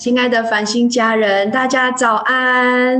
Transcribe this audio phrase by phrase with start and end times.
[0.00, 2.98] 亲爱的繁星家人，大家早安！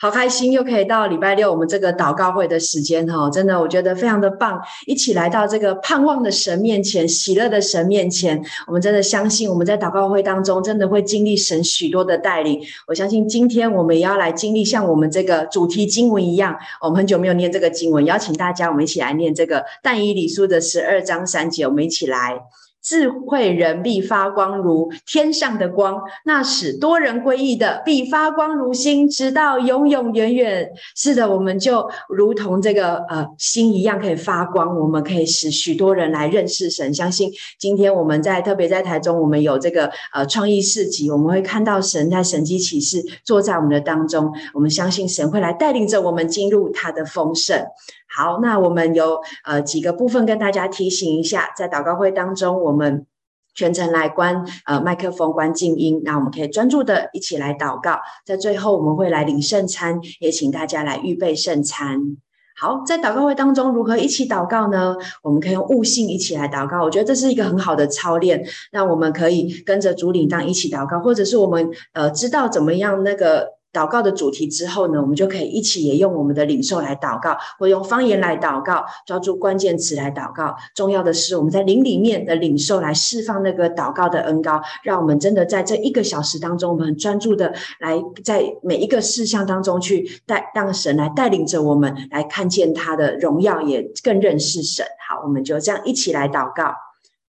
[0.00, 12.58] 好开心又可以到礼拜六我们这个祷告会的时间哈，真的我觉得非常的棒，一起来到这个盼望的神面前、喜乐的神面前，我们真的相信我们在祷告会当中真的会经历神许多的带领。
[12.86, 22.40] 我相信今天我们也要来经历像我们这个主题经文一样，我们很久没有念这个经文，邀请大家我们一起来念这个但以理书的十二章三节，我们一起来。
[22.88, 30.66] 智慧人必发光如天上的光，那使多人归义的必发光如星，直到永永远远。
[30.96, 34.74] 是的，我们就如同这个呃星一样，可以发光。
[34.80, 36.94] 我们可以使许多人来认识神。
[36.94, 44.32] 相信今天我们在特别在台中，我们有这个呃创意市集，我们会看到神在神迹启示坐在我们的当中。
[44.54, 47.62] 我们相信神会来带领着我们进入他的丰盛。
[48.10, 53.06] 好，那我们有呃几个部分跟大家提醒一下，在祷告会当中，我们
[53.54, 58.00] 全程来关呃麦克风、关静音，那我们可以专注的一起来祷告。
[58.24, 62.16] 在最后，我们会来领圣餐，也请大家来预备圣餐。
[62.56, 64.96] 好，在祷告会当中如何一起祷告呢？
[65.22, 68.44] 我们可以用悟性一起来祷告，我觉得这是一个很好的操练。
[68.72, 73.57] 那我们可以跟着主领当一起祷告，或者是我们呃知道怎么样那个。
[73.72, 80.56] 祷告的主题之后呢，我们就可以一起也用我们的领受来祷告，或用方言来祷告，抓住关键词来祷告。
[80.74, 94.84] 重要的是，我们在灵里面的领受来释放那个祷告的恩膏，让我们真的在这一个小时当中，我们很专注的来在每一个事项当中去带，让神来带领着我们来看见他的荣耀，也更认识神。
[95.06, 96.72] 好，我们就这样一起来祷告。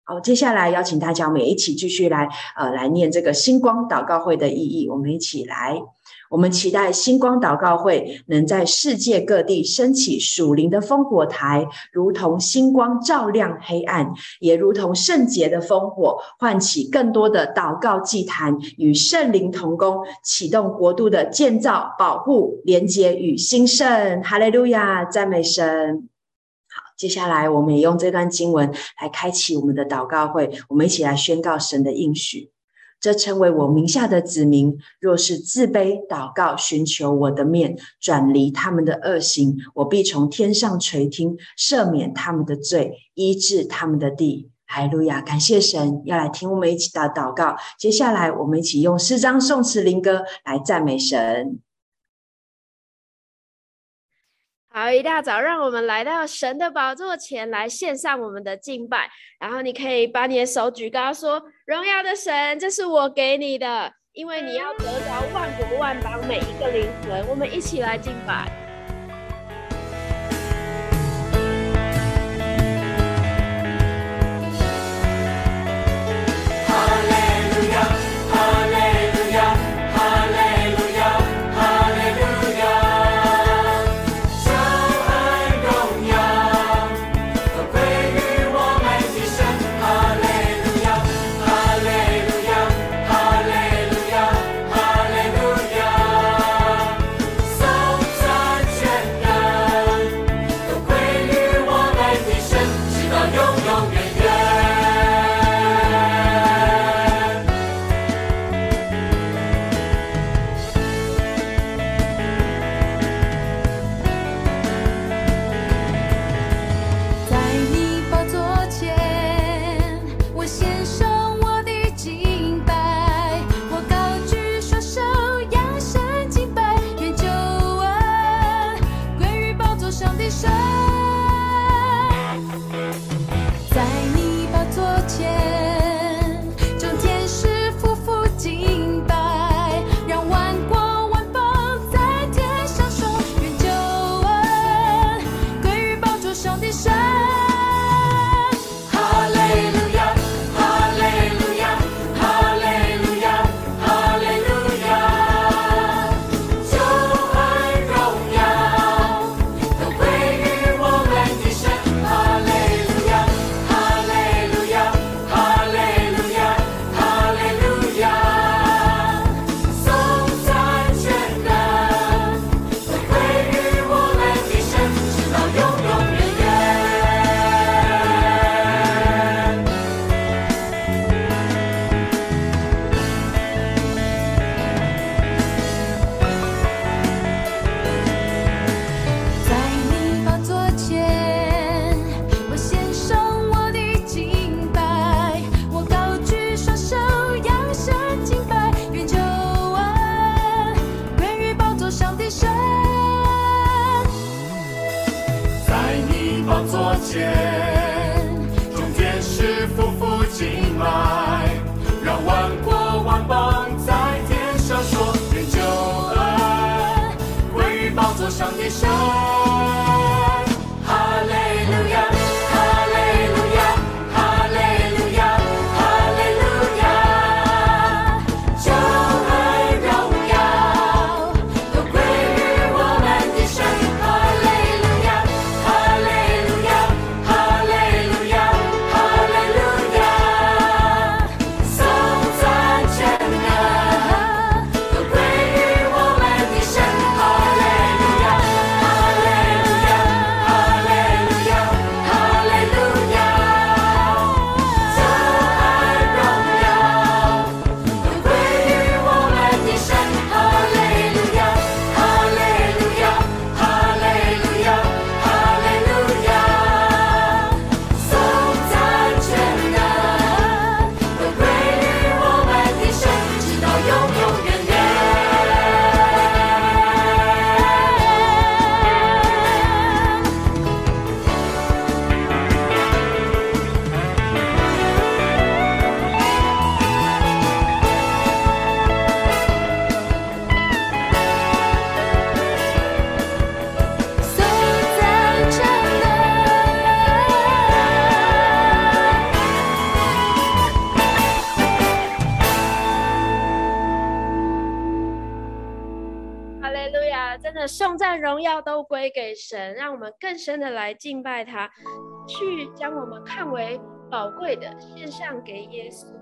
[0.04, 5.82] 好，接下来邀请大家，我们也一起继续来呃来念这个星光祷告会的意义，我们一起来。
[6.32, 24.24] 我们期待星光祷告会能在世界各地升起属灵的烽火台，如同星光照亮黑暗，也如同圣洁的烽火，唤起更多的祷告祭坛，与圣灵同工，启动国度的建造、保护、连接与兴盛。
[24.24, 26.08] 哈利路亚，赞美神！
[26.70, 32.52] 好，接下来我们也用这段经文来开启我们的祷告会，我们一起来宣告神的应许。
[33.02, 44.52] 这称为我名下的子民，若是自卑祷告，寻求我的面，转离他们的恶行，我必从天上垂听，赦免他们的罪，医治他们的地。
[44.66, 45.20] 海路亚！
[45.20, 47.58] 感谢神，要来听我们一起的祷告。
[47.78, 51.60] 接下来，我们一起用诗章、颂词、灵歌来赞美神。
[54.74, 68.50] 好，一大早让我们来到神的宝座前来献上我们的敬拜，然后你可以把你的手举高，说荣耀的神，这是我给你的，因为你要得到万国万邦每一个灵魂，我们一起来敬拜。
[309.14, 311.70] 给神，让我们更深的来敬拜他，
[312.28, 313.80] 去将我们看为
[314.10, 316.21] 宝贵的献上给耶稣。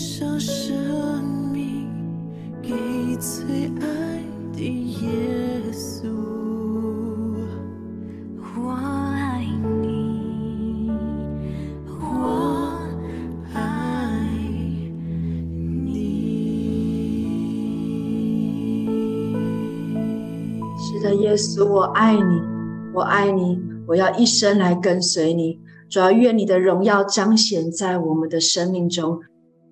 [0.00, 1.86] 献生命
[2.62, 2.70] 给
[3.18, 5.10] 最爱的耶
[5.70, 6.08] 稣，
[8.56, 9.44] 我爱
[9.82, 10.90] 你，
[12.00, 12.80] 我
[13.52, 13.60] 爱
[15.84, 15.98] 你。
[20.78, 22.40] 是的耶稣，我爱你，
[22.94, 25.60] 我爱你，我要一生来跟随你。
[25.90, 29.20] 主要愿你的荣耀彰显在我们的生命中。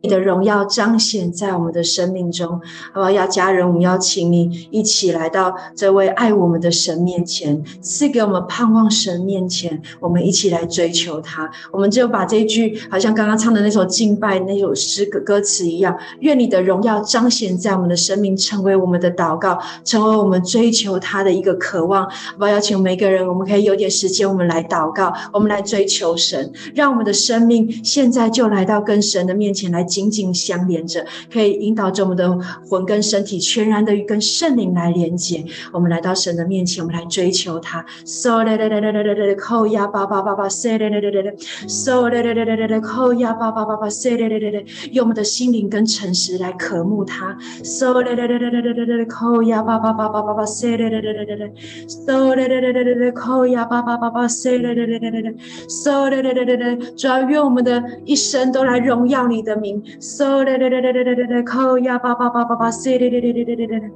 [0.01, 2.49] 你的荣耀彰显在我们的生命中，
[2.93, 3.11] 好不好？
[3.11, 11.51] 要家人，我们邀请你一起来到这位爱我们的神面前，赐给我们盼望神面前，我们一起来追求他。
[11.73, 22.05] 我们就把这一句，好像刚刚唱的那首敬拜那首诗歌歌词一样，愿你的荣耀彰显在我们的生命，成为我们的祷告，成为我们追求他的一个渴望。
[22.05, 22.51] 好不好？
[22.53, 29.88] 邀请每个人，我们可以有点时间，我们来祷告，我们来追求神，让我们的生命现在就来到跟神的面前来。
[29.89, 35.45] 紧紧相连着，可以引导着我们的魂跟身体全然的跟圣灵来连接。
[35.73, 37.85] 我们来到神的面前，我们来追求他。
[38.05, 41.35] So 嘞嘞嘞嘞嘞嘞嘞，扣呀叭叭叭叭，say 嘞嘞嘞嘞嘞
[41.67, 47.37] ，So 嘞嘞嘞嘞嘞嘞，扣呀叭叭叭叭，say 嘞嘞嘞嘞，用我们的心灵跟诚实来渴慕他。
[47.65, 51.53] So 嘞嘞嘞嘞嘞嘞嘞嘞，扣呀叭叭叭叭叭叭，say 嘞嘞嘞嘞嘞嘞
[51.89, 55.35] ，So 嘞嘞嘞嘞嘞嘞，扣呀叭叭叭叭，say 嘞嘞嘞嘞嘞嘞
[55.69, 59.78] ，So 嘞嘞嘞嘞嘞，主要愿我们的一生都来荣耀你的名。
[60.01, 63.91] So 嘞嘞嘞嘞嘞嘞嘞嘞，扣呀叭叭叭叭叭，say 嘞嘞嘞嘞嘞嘞嘞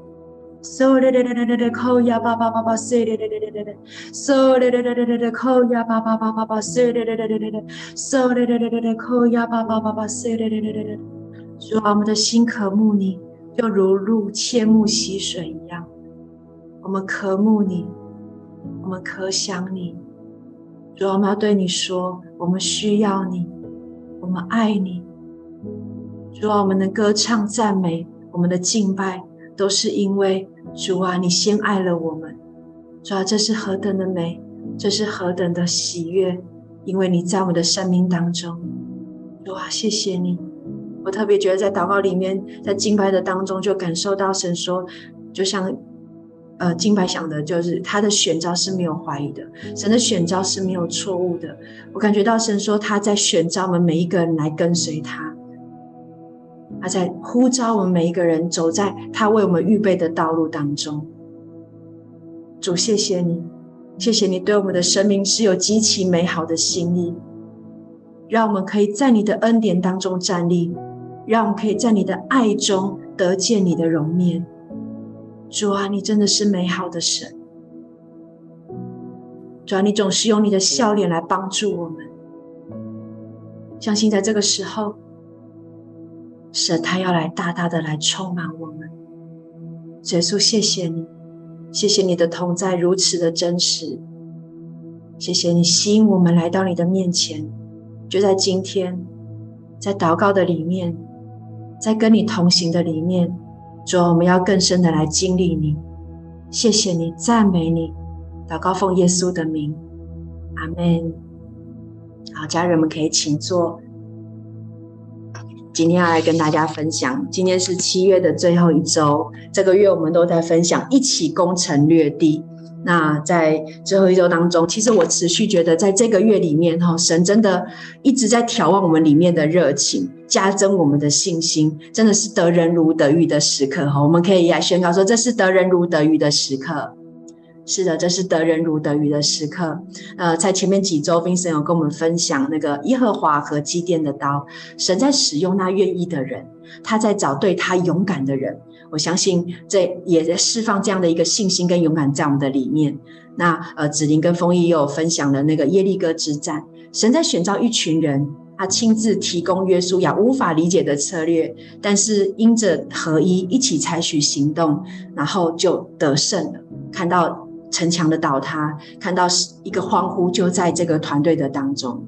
[0.63, 3.77] ，So 嘞嘞嘞嘞嘞嘞，扣呀叭叭叭叭，say 嘞嘞嘞嘞嘞嘞
[4.13, 10.99] ，So 嘞嘞嘞嘞嘞嘞，扣呀叭叭叭叭叭，say 嘞嘞嘞嘞嘞嘞，So 嘞嘞嘞嘞嘞，扣呀叭叭叭叭，say 嘞嘞嘞嘞嘞。
[11.59, 13.19] 主啊，我们的心渴慕你，
[13.57, 15.85] 就如鹿切慕溪水一样。
[16.83, 17.87] 我们渴慕你，
[18.83, 19.97] 我们渴想你。
[20.97, 23.49] 主啊，我们要对你说，我们需要你，
[24.21, 25.03] 我们爱你。
[26.35, 29.23] 主啊，我们的歌唱、赞美、我们的敬拜，
[29.57, 32.37] 都是因为主啊，你先爱了我们。
[33.03, 34.41] 主啊，这是何等的美，
[34.77, 36.41] 这是何等的喜悦，
[36.85, 38.59] 因为你在我们的生命当中。
[39.45, 40.39] 主啊，谢谢你。
[41.05, 44.87] 我特别觉得在祷告里面，在敬拜的当中，就感受到神说，
[45.33, 45.77] 就像
[46.59, 49.43] 呃敬拜想的，就是他的选召是没有怀疑的，
[49.77, 51.57] 神的选召是没有错误的。
[51.93, 55.35] 我感觉到神说他在选召我们每一个人来跟随他。
[56.83, 61.07] 他在呼召我们每一个人走在他为我们预备的道路当中。
[62.61, 63.41] 主，谢谢你，
[63.99, 67.15] 谢谢你对我们的生命是有极其美好的心意，
[68.29, 70.75] 让我们可以在你的恩典当中站立，
[71.25, 74.45] 让我们可以在你的爱中得见你的容面。
[75.49, 77.33] 主啊，你真的是美好的神。
[79.65, 82.05] 主啊，你总是用你的笑脸来帮助我们。
[83.79, 84.97] 相信在这个时候。
[86.53, 88.91] 神，他要来大大的来充满我们。
[90.13, 91.07] 耶稣，谢谢你，
[91.73, 93.99] 谢谢你的同在如此的真实，
[95.19, 97.49] 谢谢你吸引我们来到你的面前。
[98.09, 99.07] 就在今天，
[99.79, 100.97] 在祷告的里面，
[101.81, 103.35] 在跟你同行的里面，
[103.87, 105.77] 主，我们要更深的来经历你。
[106.51, 107.93] 谢谢你，赞美你，
[108.47, 109.75] 祷告奉耶稣的名，
[110.57, 111.15] 阿门。
[112.35, 113.81] 好，家人们可以请坐。
[115.73, 122.45] 今天要来跟大家分享，今天是七月的最后一周，这个月我们都在分享一起攻城略地。
[122.85, 127.65] 那在最后一周当中，其实我持续觉得，在这个月里面，哈，神真的
[128.03, 136.93] 一直在挑旺我们里面的热情，加增我们的信心，真的是得人如得鱼的时刻，哈，我们可以来宣告说，这是得人如得鱼的时刻。
[137.65, 139.81] 是的，这是得人如得鱼的时刻。
[140.19, 144.45] 呃，在前面几周，Vincent 有跟我们分享那个耶和华和基甸的刀，
[144.77, 146.45] 神在使用那愿意的人，
[146.83, 148.59] 他在找对他勇敢的人。
[148.91, 152.99] 我相信这也在释放这样的一个信心跟勇敢在我们的里面。
[153.37, 158.29] 那呃，子琳跟丰毅也有分享了那个耶利哥之战，神在选召一群人，
[158.59, 164.83] 他亲自提供约书亚无法理解的策略，但是因着合一，一起采取行动，
[165.15, 166.61] 然后就得胜了。
[166.91, 167.49] 看到。
[167.73, 172.07] 城墙的倒塌，看到是一个欢呼，就在这个团队的当中，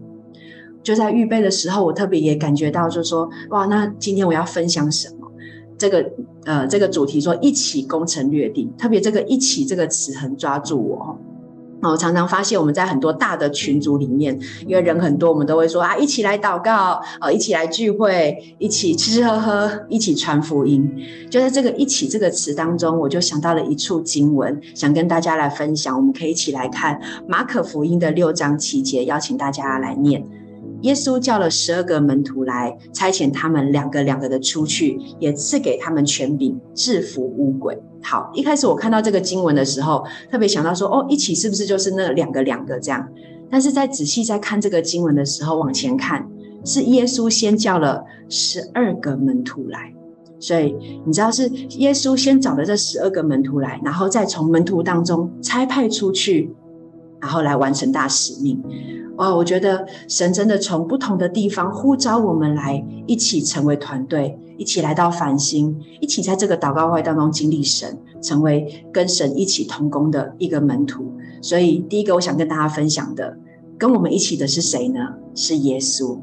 [0.83, 5.27] 就在预备的时候，我特别也感觉到，就说，哇，那今天我要分享什么？
[5.77, 6.09] 这个
[6.45, 11.19] 呃，这个主题说一起攻城略地，特别这个“一起”这个词很抓住我。
[11.91, 20.91] 我常常发现，我们在很多大的群组里面，因为人很多，我们都会说啊，一起来祷告，呃，一起来聚会，一起吃吃喝喝，一起传福音。
[21.31, 25.97] 就在这个“一起”这个词当中，我就想到了一处经文，想跟大家来分享。
[25.97, 30.25] 我们可以一起来看马可福音的六章七节，邀请大家来念。
[30.83, 37.79] 耶稣叫了十二个门徒来，差遣他们两个两个的出去，也赐给他们权柄制服污鬼。
[38.05, 43.09] 好，一开始我看到这个经文的时候，特别想到说，哦，一起是不是就是那两个两个这样？
[43.51, 46.29] 但是在仔细在看这个经文的时候，往前看，
[46.65, 49.95] 是耶稣先叫了十二个门徒来，
[50.39, 56.55] 所以你知道是耶稣先找了这十二个门徒来，然后再从门徒当中差派出去，
[57.21, 58.63] 然后来完成大使命。
[59.17, 71.13] 哇，我觉得神真的从不同的地方呼召我们来一起成为团队，一起来到繁星，一起在这个祷告会当中经历神，成为跟神一起同工的一个门徒。
[71.43, 73.37] 所以，第一个我想跟大家分享的，
[73.79, 75.01] 跟我们一起的是谁呢？
[75.35, 76.19] 是耶稣。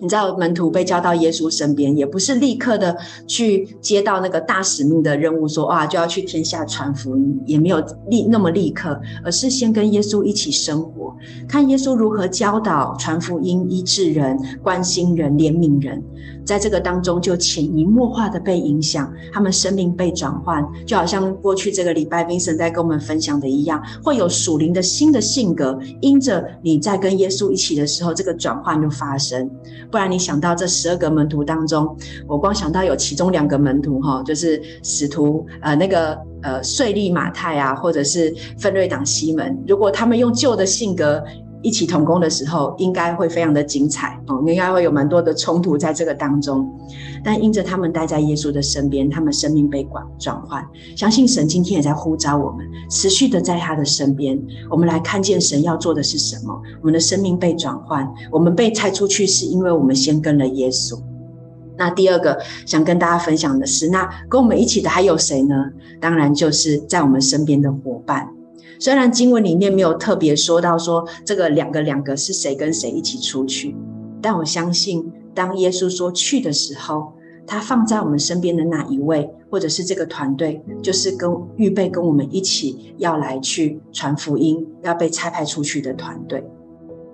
[0.00, 11.16] 你知道门徒被叫到耶稣身边，也不是立刻的去接到那个大使命的任务说，说哇就要去天下传福音，也没有立那么立刻，而是先跟耶稣一起生活，
[11.48, 16.02] 看耶稣如何教导传福音、医治人、关心人、怜悯人，
[16.44, 29.50] 在这个当中就潜移默化的被影响，他们生命被转换，就好像过去这个礼拜 Vincent 在跟我们分享的一样，会有属灵的新的性格，因着你在跟耶稣一起的时候，这个转换就发生。
[29.90, 31.96] 不然你想到这十二个门徒当中，
[32.26, 41.22] 我光想到有其中两个门徒哈，就是使徒呃那个呃税利马太啊，或者是分瑞党西门，如果他们用旧的性格。
[41.60, 46.68] 一起同工的时候，应该会非常的精彩哦，应该会有蛮多的冲突在这个当中。
[47.24, 50.64] 但因着他们待在耶稣的身边，他们生命被转转换。
[50.96, 54.40] 相信神今天也在呼召我们，持续的在他的身边。
[54.70, 56.62] 我们来看见神要做的是什么？
[56.80, 60.96] 我们的生命被转换，我们被差出去，是因为我们先跟了耶稣。
[61.76, 65.56] 那第二个想跟大家分享的是，那跟我们一起的还有谁呢？
[66.00, 68.28] 当然就是在我们身边的伙伴。
[68.78, 73.74] 虽然经文里面没有特别说到说这个两个两个是谁跟谁一起出去，
[74.22, 77.12] 但我相信当耶稣说去的时候，
[77.46, 86.44] 他放在我们身边的那一位，或者是这个团队，就是跟预备跟我们一起要来去传福音，要被差派出去的团队。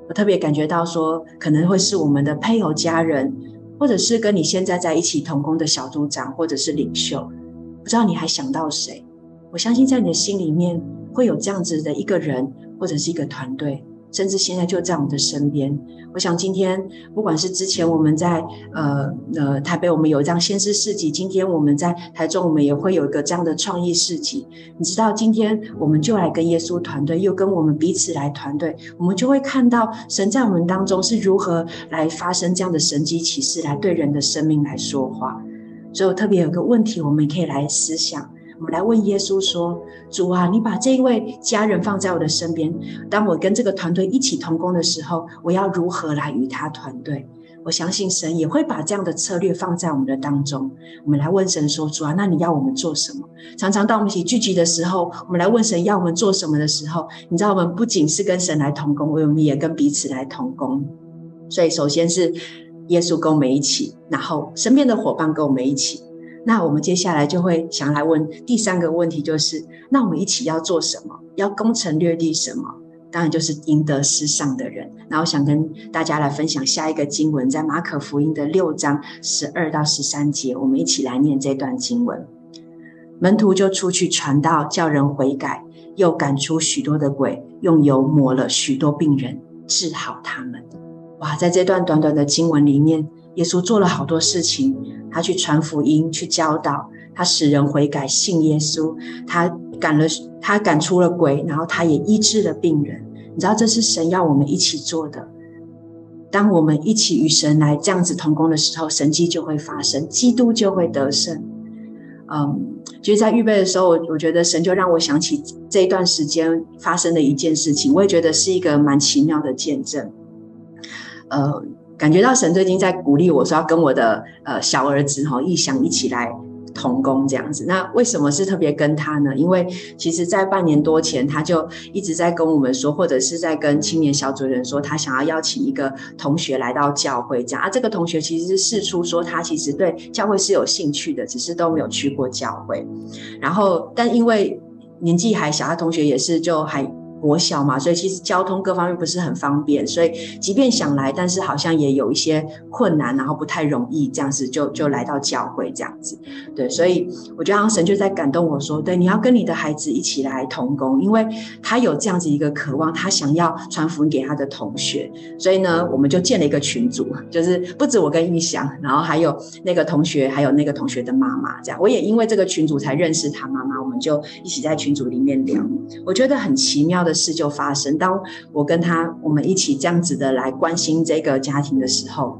[0.07, 3.35] 我特别感觉到说，可能会是我们的配偶、家人，
[3.79, 7.27] 或者是跟你现在在一起同工的小组长，或者是领袖。
[7.83, 9.03] 不知道你还想到谁？
[9.50, 10.83] 我相信在你的心里面。
[11.14, 15.79] 会有这样子的一个人，或者是一个团队，甚至现在就在我们的身边。
[16.12, 16.81] 我想今天，
[17.12, 18.40] 不管是之前我们在
[18.72, 24.46] 呃呃台北，我们有这样先知市集，今天我们在台中，我们也会有一个这样的创意市集。
[24.79, 35.42] 你知道，今天我们就来跟耶稣团队，又跟我们彼此来团队，我们就会看到神在我们当中是如何来发生这样的神迹奇事，来对人的生命来说话。
[35.92, 38.31] 所以我特别有个问题，我们可以来思想。
[38.59, 42.73] 我们来问耶稣说：“主啊，你把这一位家人放在我的身边，
[43.11, 47.29] 当我跟这个团队一起同工的时候，我要如何来与他团队？
[47.64, 50.71] 我相信神也会把这样的策略放在我们的当中。
[51.05, 53.27] 我们来问神说：主啊，那你要我们做什么？
[53.57, 60.85] 常常当我们一起聚集的时候，我们来问神要我们做什么的时候，你知道，我们不仅是跟神来同工，我们也跟彼此来同工。
[61.49, 62.33] 所以，首先是
[62.88, 66.03] 耶稣跟我们一起，然后身边的伙伴跟我们一起。”
[66.45, 71.19] 那我们接下来就会想来问第三个问题，就是那我们一起要做什么？
[71.37, 72.75] 要攻城略地什么？
[73.11, 74.91] 当然就是赢得世上的人。
[75.09, 82.27] 然后想跟大家来分享下一个经文，在马可福音的六章十二到十三节，我们一起来念这段经文。
[83.21, 85.65] 门徒就出去传道，叫人悔改，
[85.97, 90.65] 又赶出许多的鬼，用油抹了许多病人，治好他们。
[91.21, 94.77] 哇，在这段短短的经文里面，耶稣做了好多事情。
[95.11, 100.05] 他去传福音，去教导，他使人悔改信耶稣，他赶了，
[100.40, 103.01] 他赶出了鬼，然后他也医治了病人。
[103.33, 105.29] 你知道，这是神要我们一起做的。
[106.33, 111.40] 当我们一起与神来这样子同工的时候，神迹就会发生，基督就会得胜。
[112.27, 112.61] 嗯，
[113.01, 120.11] 其实，在预备的时候，我我觉得神就让我想起这一段时间发生的一件事情，我也觉得是一个蛮奇妙的见证。
[121.29, 121.62] 呃，
[121.97, 126.31] 感觉到神最近在鼓励我说要跟我的呃小儿子哈义祥一起来。
[126.75, 129.33] 同工这样子，那为什么是特别跟他呢？
[129.37, 129.65] 因为
[129.97, 137.63] 其实，在半年多前，他就一直在跟我们说，或者是在跟青年小组人说，他想要邀请一个同学来到教会这样。
[137.63, 142.85] 啊，这个同学其实是试出说，他其实对教会是有兴趣的，只是都没有去过教会。
[143.41, 144.61] 然后，但因为
[144.99, 146.85] 年纪还小，他同学也是就还。
[147.25, 156.19] 国小嘛，所以其实交通各方面不是很方便，所以即便想来，但是好像也有一些困难，然后不太容易这样子就就来到教会这样子。
[156.55, 157.09] 对，所以
[157.39, 161.27] 我觉得神就在感动我说，对，你要跟你的孩子一起来同工，因为
[161.63, 175.63] 他有这样子一个渴望，他想要传福音给他的同学，所以呢，我们就建了一个群组，就是不止我跟玉祥，然后还有那个同学，还有那个同学的妈妈，这样，我也因为这个群组才认识他妈妈，我们就一起在群组里面聊，
[176.05, 177.13] 我觉得很奇妙的。
[177.14, 177.96] 事就发生。
[177.96, 178.20] 当
[178.53, 182.38] 我跟他我们一起这样子的来关心这个家庭的时候，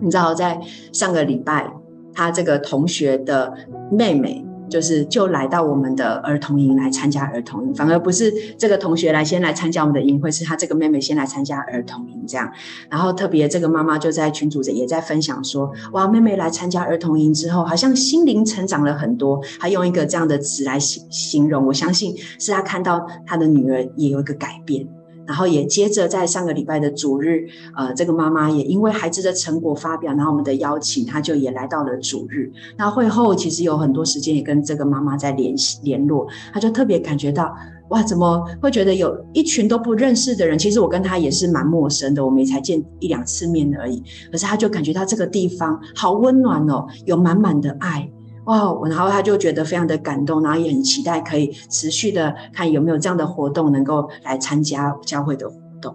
[0.00, 0.60] 你知道，在
[0.92, 1.72] 上个礼拜，
[2.12, 3.54] 他这个同学的
[3.90, 4.44] 妹妹。
[4.70, 12.50] 就是就来到我们的儿童营来参加儿童营，反而不是这个同学来先来参加我们的营会，是他这个妹妹先来参加儿童营这样。
[12.88, 19.40] 然后特别这个妈妈就在群组也在分享说，哇，妹妹来参加儿童营之后，好像心灵成长了很多。
[19.58, 24.86] 她用一个这样的词来形形容，我相信是她看到她的女儿也有一个改变。
[25.30, 32.50] 然后也接着在上个礼拜的主日，呃，这个妈妈也因为孩子的成果发表，然后我们的邀请，她就也来到了主日。
[32.76, 37.54] 那会后其实有很多时间也跟这个妈妈在联系联络，她就特别感觉到，
[37.90, 40.58] 哇，怎么会觉得有一群都不认识的人？
[40.58, 44.02] 其实我跟她也是蛮陌生的，我们也才见一两次面而已。
[44.32, 48.10] 可是她就感觉到这个地方好温暖哦，有满满的爱。
[48.46, 55.94] 哇，然后他就觉得非常的感动，然后也很期待可以持续的看有没有这样的活动能够来参加教会的活动。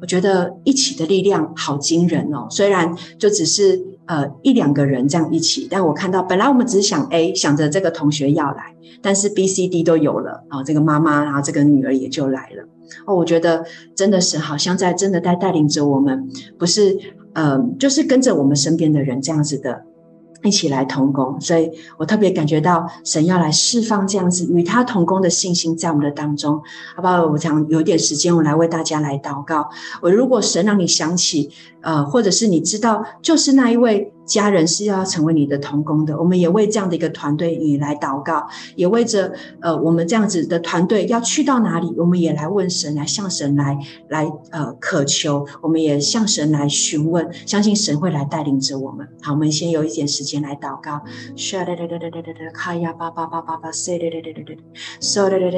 [0.00, 12.62] 我觉得一起的力量好惊人哦，虽然就只是呃一两个人这样一起，但我看到本来我们只是想 A 想着这个同学要来，但是 B、C、D 都有了啊，这个妈妈然后这个女儿也就来了
[13.06, 13.64] 哦，我觉得
[13.96, 16.96] 真的是好像在真的在带领着我们，不是
[17.32, 19.84] 呃就是跟着我们身边的人这样子的。
[20.44, 26.62] 一起来同工，所以我特别感觉到神要来释放这样子与他同工的信心在我们的当中，
[26.94, 27.26] 好不好？
[27.26, 29.68] 我想有点时间，我来为大家来祷告。
[30.00, 34.13] 我如果神让你想起，呃，或者是你知道，就是那一位。
[34.26, 49.06] 家人是要成为你的同工的，我们也为这样的一个团队你来祷告，也为着呃我们这样子的团队要去到哪里，我们也来问神，来向神来来呃渴求，我们也向神来询问，相信神会来带领着我们。
[49.22, 51.00] 好，我们先有一点时间来祷告。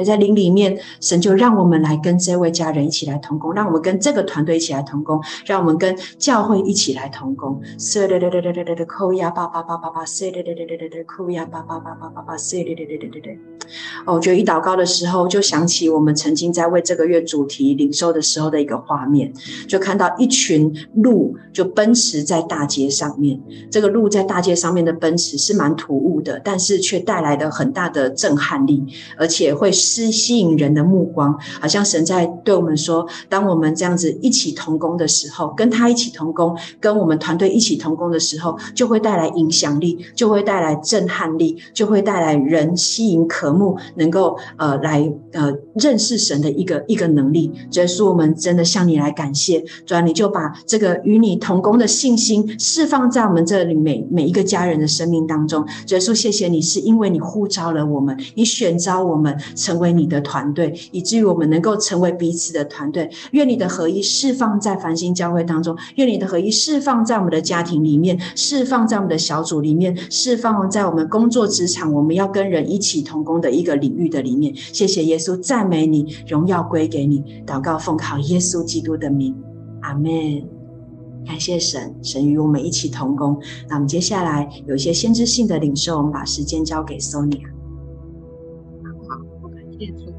[0.03, 7.61] 在灵里面，神就让我们来跟这位家人一起来同工，让我们跟这个团队一起来同工，让我们跟教会一起来同工。
[8.63, 13.39] 对对对，扣呀叭叭叭叭叭，塞对对对对对对，扣呀叭叭叭叭叭叭，塞对对对对对对。
[14.05, 19.31] 哦，我觉得一祷告的时候，就想起我们曾经在为这个月主题领受的时候的一个画面，
[19.67, 23.39] 就看到一群鹿就奔驰在大街上面。
[23.69, 28.83] 这个鹿在大街上面的奔驰是蛮突兀的，但是却带来了很大的震撼力，
[29.17, 38.46] 而且会吸吸引人的目光，好像神在对我们说：当我们这样子一起同工的时候，跟他一起同工，跟我们团队一起同工的时候。
[38.75, 47.51] 就会带来影响力，就会带来震撼力，就会带来人吸引渴慕，能够呃来呃认识神的一个一个能力。
[47.71, 55.65] 所以说，我们真的向你来感谢，主啊，你就把这个与你同工的信心释放在我们这里每每一个家人的生命当中。
[55.85, 63.09] 所以说，谢谢你，是因为你呼召了我们，你选召我们成为你的团队，以至于我们能够成为彼此的团队。
[63.31, 68.17] 愿你的合一释放在繁星教会当中，愿你的合一释放在我们的家庭里面。
[68.37, 74.55] 释放在我们的小组里面，释放在我们工作职场，我们要跟人一起同工的一个领域的里面。
[74.55, 77.23] 谢谢耶稣，赞美你，荣耀归给你。
[77.47, 79.35] 祷告奉靠耶稣基督的名，
[79.81, 80.47] 阿门。
[81.25, 83.37] 感谢神，神与我们一起同工。
[83.67, 87.41] 那我们接下来有一些先知性的领受，我们把时间交给 Sonia。
[89.09, 90.13] 好，我感谢主，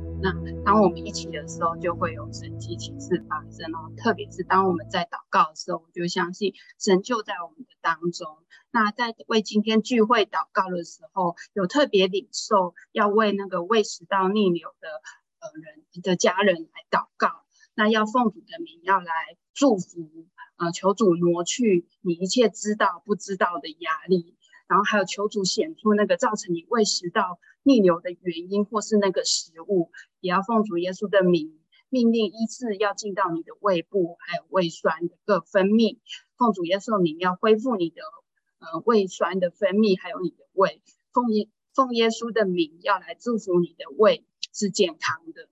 [0.69, 3.91] 当我们一起的时候，就会有神迹奇事发生哦。
[3.97, 8.37] 特别是当我们在祷告的时候，我就相信神就在我们的当中。
[8.71, 14.89] 那在为今天聚会祷告的时候，有特别领受要为那个胃食道逆流的
[15.41, 17.31] 呃人的家人来祷告。
[17.75, 20.27] 那要奉主的名要来祝福，
[20.59, 24.37] 呃，求主挪去你一切知道不知道的压力，
[24.69, 35.99] 然后还有求主显出那个造成你胃食道逆流的原因，或是那个食物，也要奉主耶稣的名命令医治要进到你的胃部，还有胃酸的各分泌，
[36.37, 38.03] 奉主耶稣的名要恢复你的。
[38.61, 45.49] 呃，胃酸的分泌，还有你的胃，奉耶奉耶稣的名，要来祝福你的胃是健康的。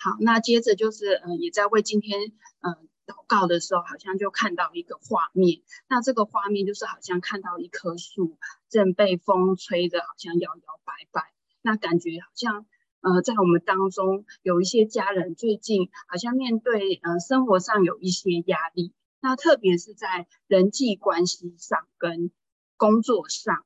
[0.00, 5.62] 好，那接着就是，呃，也在为今天，呃，祷告的时候，好像就看到一个画面。
[5.88, 8.38] 那这个画面就是好像看到一棵树
[8.68, 11.32] 正被风吹着，好像摇摇摆摆。
[11.62, 12.66] 那感觉好像，
[13.00, 18.92] 呃，在我们当中有一些家人最近好像面对，呃，生活上有一些压力。
[19.20, 22.30] 那特别是在人际关系上跟
[22.76, 23.64] 工作上，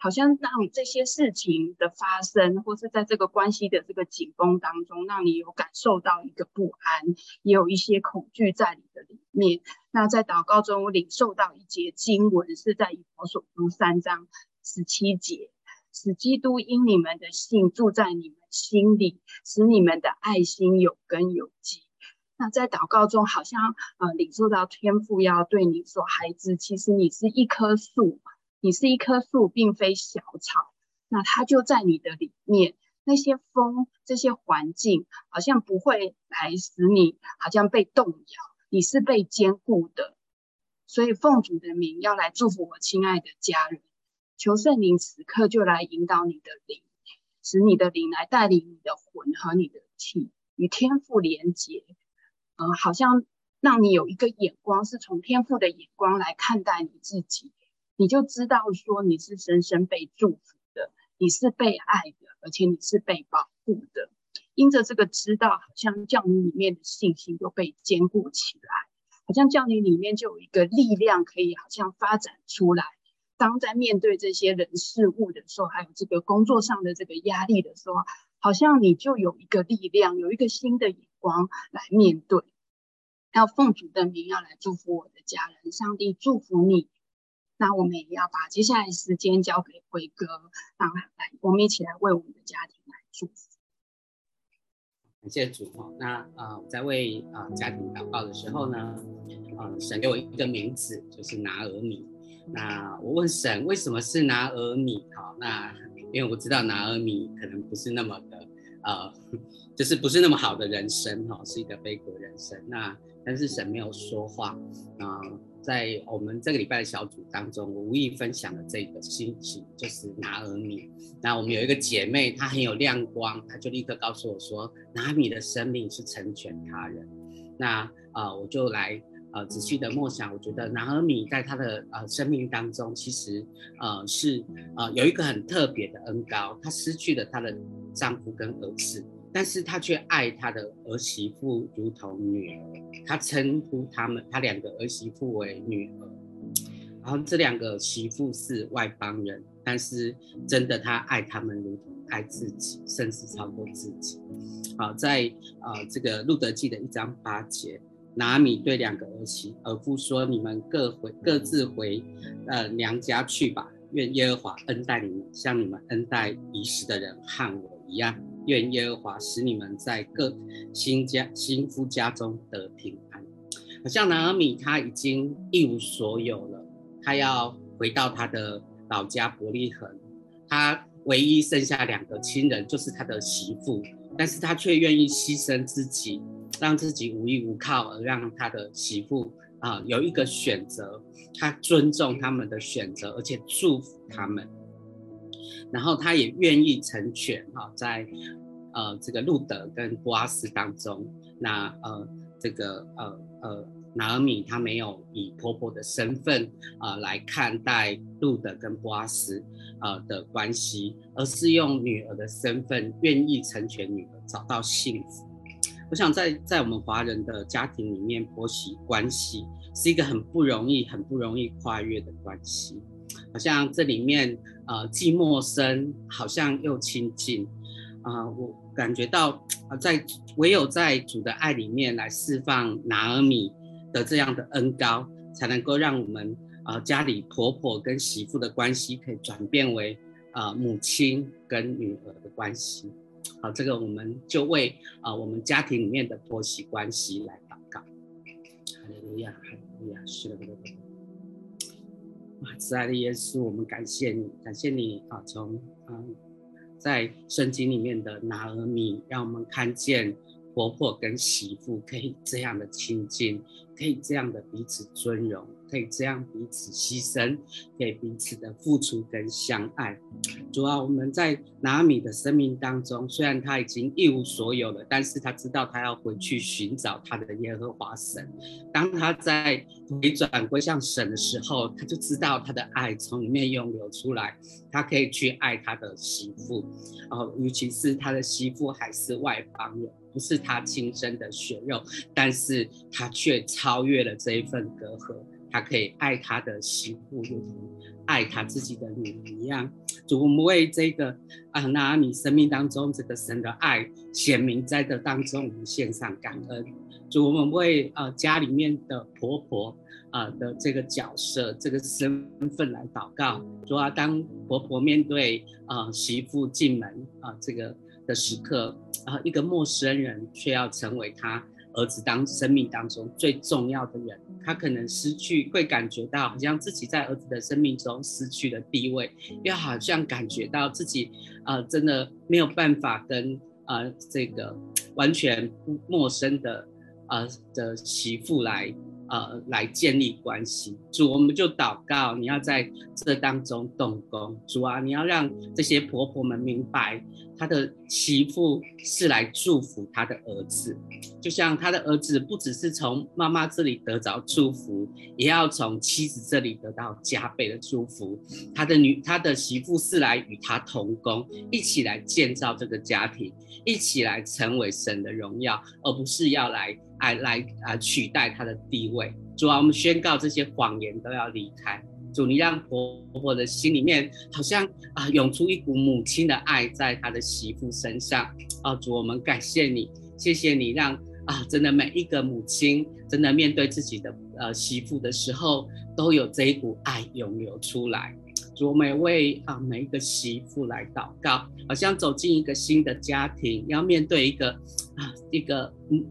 [0.00, 9.60] 好像让这些事情的发生，或是在这个关系的这个紧绷当中，让你有感受到一个不安，也有一些恐惧在你的里面。
[9.90, 14.26] 那在祷告中，我领受到一节经文，是在以弗所书三章
[14.64, 15.50] 十七节，
[15.92, 21.82] 使基督因你们的信住在你们心里，使你们的爱心有根有基。
[22.38, 28.18] 那在祷告中，好像呃领受到天父要对你说：“孩子，其实你是一棵树，
[28.60, 30.72] 你是一棵树，并非小草。
[31.08, 38.16] 那它就在你的里面，那些风、这些环境，好像不会来使你好像被动摇，
[38.68, 40.16] 你是被坚固的。
[40.86, 43.82] 所以奉主的名要来祝福我亲爱的家人，
[44.36, 46.82] 求圣灵此刻就来引导你的灵，
[47.42, 51.84] 使你的灵来带领你的魂和你的气与天赋连结。”
[52.56, 53.24] 嗯，好像
[53.60, 57.52] 让你有一个眼光，是从天赋的眼光来看待你自己，
[58.00, 64.08] 你就知道说你是深深被祝福的，你是被爱的，而且你是被保护的。
[64.54, 68.70] 因着这个知道，好像叫你里面的信心就被坚固起来，
[69.26, 72.84] 好像叫你里面就有一个力量可以好像发展出来。
[73.36, 77.96] 当在面对这些人事物的时候，还有这个工作上的这个压力的时候，
[78.38, 82.44] 好像你就有一个力量，有一个新的眼光来面对。
[83.34, 85.70] 要奉主的名，要来祝福我的家人。
[85.70, 86.88] 上帝祝福你。
[87.60, 90.24] 那我们也要把接下来时间交给辉哥，
[90.78, 93.50] 让他来，我们一起来为我们的家庭来祝福。
[95.20, 95.94] 感谢主哦。
[96.00, 98.96] 那呃，在为啊、呃、家庭祷告的时候呢，
[99.58, 102.08] 呃，神给我一个名字，就是拿俄米。
[102.46, 105.06] 那我问神，为什么是拿俄米？
[105.14, 105.70] 好，那
[106.14, 108.48] 因为我知道拿俄米可能不是那么的
[108.84, 109.12] 呃，
[109.76, 112.58] 就是不是那么好的人生哈，是一个悲苦人生。
[112.66, 114.56] 那但是神没有说话
[114.98, 115.20] 啊、
[115.62, 120.90] 在我们这个礼拜的小组当中，我无意分享了这个心情，就是拿尔米。
[121.22, 127.08] 那我们有一个姐妹，她很有亮光，她就立刻告诉我说，拿米的生命是成全他人。
[127.58, 129.00] 那啊、我就来
[129.32, 133.46] 呃仔细的默想，我觉得拿尔米在她的呃生命当中，其实
[133.80, 134.44] 呃是
[134.76, 137.54] 呃有一个很特别的恩膏，她失去了她的
[137.94, 139.04] 丈夫跟儿子。
[139.32, 146.08] 但是他却爱他的儿媳妇如同女儿，他称呼他们他两个儿媳妇为女儿，
[147.02, 150.14] 然后这两个媳妇是外邦人，但是
[150.48, 154.18] 真的他爱他们如同爱自己，甚至超过自己。
[154.76, 157.80] 好，在呃这个路德记的一章八节，
[158.14, 162.02] 拿米对两个儿媳儿妇说：“你们各回各自回
[162.46, 170.36] 呃娘家去吧，愿耶和华恩待你们，像你们恩待已死的人和我一样。”愿耶和华使你们在各
[170.72, 173.22] 新家新夫家中得平安。
[173.82, 176.64] 好像拿俄米他已经一无所有了，
[177.02, 179.88] 他要回到他的老家伯利恒，
[180.48, 183.82] 他唯一剩下两个亲人就是他的媳妇，
[184.18, 186.20] 但是他却愿意牺牲自己，
[186.60, 191.02] 让自己无依无靠，而让他的媳妇啊、有一个选择，
[191.38, 194.46] 他尊重他们的选择，而且祝福他们。
[195.72, 198.06] 然后他也愿意成全哈，在
[198.72, 201.06] 呃这个路德跟波阿斯当中，
[201.40, 202.08] 那呃
[202.38, 206.44] 这个呃呃拿俄米他没有以婆婆的身份
[206.78, 209.44] 啊、呃、来看待路德跟波阿斯
[209.80, 215.28] 呃的关系，而是用女儿的身份愿意成全女儿找到幸福。
[215.90, 222.80] 我想在在我们华人的家庭里面，婆媳关系是一个很不容易、很不容易跨越的关系。
[223.32, 224.38] 好像这里面
[224.70, 227.46] 呃既陌生，好像又亲近
[228.02, 230.02] 啊、我感觉到啊，在
[230.36, 233.52] 唯有在主的爱里面来释放拿尔米
[233.92, 239.98] 的这样的恩膏，才能够让我们啊家里婆婆跟媳妇的关系可以转变为
[240.32, 242.90] 啊母亲跟女儿的关系。
[243.42, 247.80] 好，这个我们就为啊我们家庭里面的婆媳关系来祷告。
[247.80, 250.36] 哈利路亚，哈利路亚，是的，
[252.42, 252.56] 啊。
[252.58, 256.02] 慈爱的耶稣，我们感谢你，感谢你啊，从啊。
[256.78, 260.16] 在圣经里面的拿俄米，让我们看见
[260.60, 263.42] 婆婆跟媳妇可以这样的亲近，
[263.74, 265.42] 可以这样的彼此尊荣。
[265.70, 267.38] 可以这样彼此牺牲，
[267.78, 269.96] 可以彼此的付出跟相爱。
[270.52, 278.28] 主啊，我们在拿米的生命当中，虽然他已经一无所有了，但是他知道他要回去寻找他的耶和华神。
[278.72, 284.36] 当他在回转归向神的时候，他就知道他的爱从里面涌流出来，
[284.72, 286.64] 他可以去爱他的媳妇，
[287.10, 291.82] 哦，尤其是他的媳妇还是外邦人，不是他亲生的血肉，
[292.14, 295.16] 但是他却超越了这一份隔阂。
[295.52, 297.56] 他可以爱他的媳妇，如同
[298.06, 299.68] 爱他自己的女儿一样。
[300.06, 301.16] 主，我们为这个
[301.50, 306.64] 啊，拿你生命当中这个神的爱显明在这当中，我们献上感恩。
[307.10, 309.76] 主，我们为呃家里面的婆婆
[310.10, 312.24] 啊、的这个角色、这个身
[312.56, 313.44] 份来祷告。
[313.66, 318.76] 主啊，当婆婆面对啊、媳妇进门啊、这个的时刻、
[319.10, 321.44] 呃，一个陌生人却要成为他。
[321.74, 329.08] 儿子当生命当中最重要的人，他可能失去，会感觉到好像自己在儿子的生命中失去了地位，
[329.44, 331.12] 又好像感觉到自己，
[331.46, 334.52] 呃，真的没有办法跟呃这个
[334.96, 335.48] 完全
[335.86, 336.68] 陌生的
[337.08, 338.74] 呃的媳妇来。
[339.10, 347.04] 呃，来建立关系，主，我们就祷告，你要在这当中动工，主啊，你要让这些婆婆们明白，
[347.36, 350.78] 她的媳妇是来祝福她的儿子，
[351.20, 358.16] 就像她的儿子不只是从妈妈这里得着祝福，也要从妻子这里得到加倍的祝福。
[358.54, 363.32] 她的女，她的媳妇是来与他同工，一起来建造这个家庭，
[363.64, 366.78] 一起来成为神的荣耀，而不是要来。
[367.00, 367.76] 来来啊！
[367.76, 371.82] 取代他的地位，主啊，我们宣告这些谎言都要离开。
[372.12, 378.28] 主，你让婆婆的心里面好像啊涌出一股母亲的爱，在他的媳妇身上。
[378.62, 380.94] 啊，主，我们感谢你，谢谢你让
[381.26, 388.14] 啊，真的每一个母亲真的面对自己的呃媳妇的时候，都有这一股爱涌流出来。
[388.54, 396.04] 主，我们也为啊每一个媳妇来祷告，好像走进一个新的家庭，要面对一个啊一个嗯。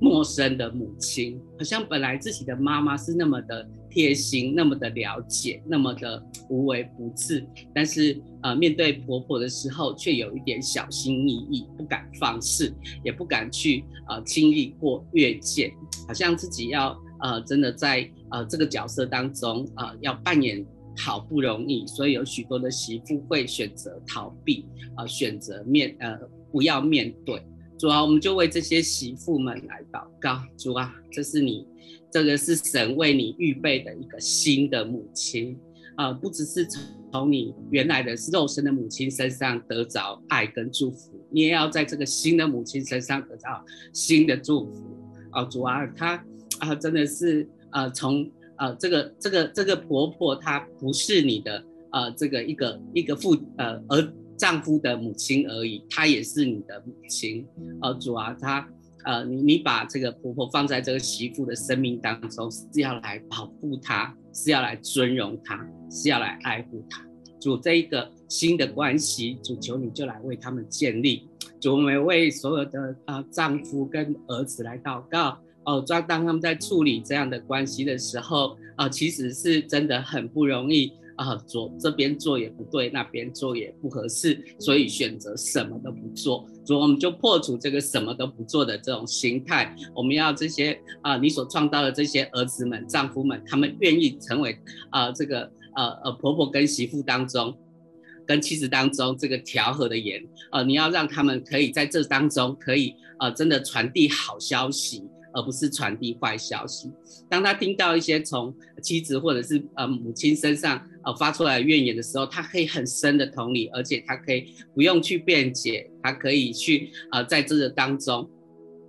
[0.00, 15.72] 陌生的母亲，好像本来自己的妈妈是那么的贴心，那么的了解，那么的无微不至，但是呃，面对婆婆的时候，却有一点小心翼翼，不敢放肆，也不敢去呃轻易过越界，
[16.06, 20.64] 好像自己要呃真的在呃这个角色当中、呃、要扮演
[20.96, 26.16] 好不容易，所以有许多的媳妇会选择逃避啊、呃，选择面呃
[26.52, 27.42] 不要面对。
[27.78, 30.42] 主啊，我们就为这些媳妇们来祷告。
[30.56, 31.64] 主啊，这是你，
[32.10, 35.56] 这个是神为你预备的一个新的母亲
[35.94, 36.66] 啊，不只是
[37.12, 44.82] 从你原来的肉身的母亲身上得着爱跟祝福，你也要在这个新的母亲身上得到新的祝福。
[45.30, 46.24] 啊，主啊，她
[46.58, 54.12] 啊，真的是呃，从呃这个这个这个婆婆，她不是你的呃这个一个一个父呃儿。
[54.38, 57.44] 丈夫的母亲而已，她也是你的母亲。
[57.82, 58.66] 呃，主啊，她，
[59.04, 67.04] 呃，你你把这个婆婆放在这个媳妇的生命当中，是要来保护她，是要来尊荣她，是要来爱护她。
[67.40, 71.28] 主，这一个新的关系，主求你就来为他们建立。
[71.60, 75.38] 主，我们为所有的啊、丈夫跟儿子来祷告。
[75.64, 80.92] 哦，当当他们在处理这样的关系的时候，啊、其实是真的很不容易。
[81.18, 86.46] 啊，左这边做也不对，那边做也不合适，所以选择什么都不做。
[86.64, 89.74] 所以我们就破除这个什么都不做的这种心态。
[89.94, 94.56] 我们要这些啊，你所创造的这些儿子们、丈夫们，他们愿意成为
[94.90, 95.40] 啊，这个
[95.74, 97.52] 呃呃婆婆跟媳妇当中，
[98.24, 100.24] 跟妻子当中这个调和的盐。
[100.52, 105.02] 呃，你要让他们可以在这当中可以呃真的传递好消息。
[105.38, 106.90] 而不是传递坏消息。
[107.30, 118.28] 当他听到一些从妻子或者是呃母亲身上呃发出来怨言的时候，他可以很深的同理，而且他可以不用去辩解，他可以去呃在这个当中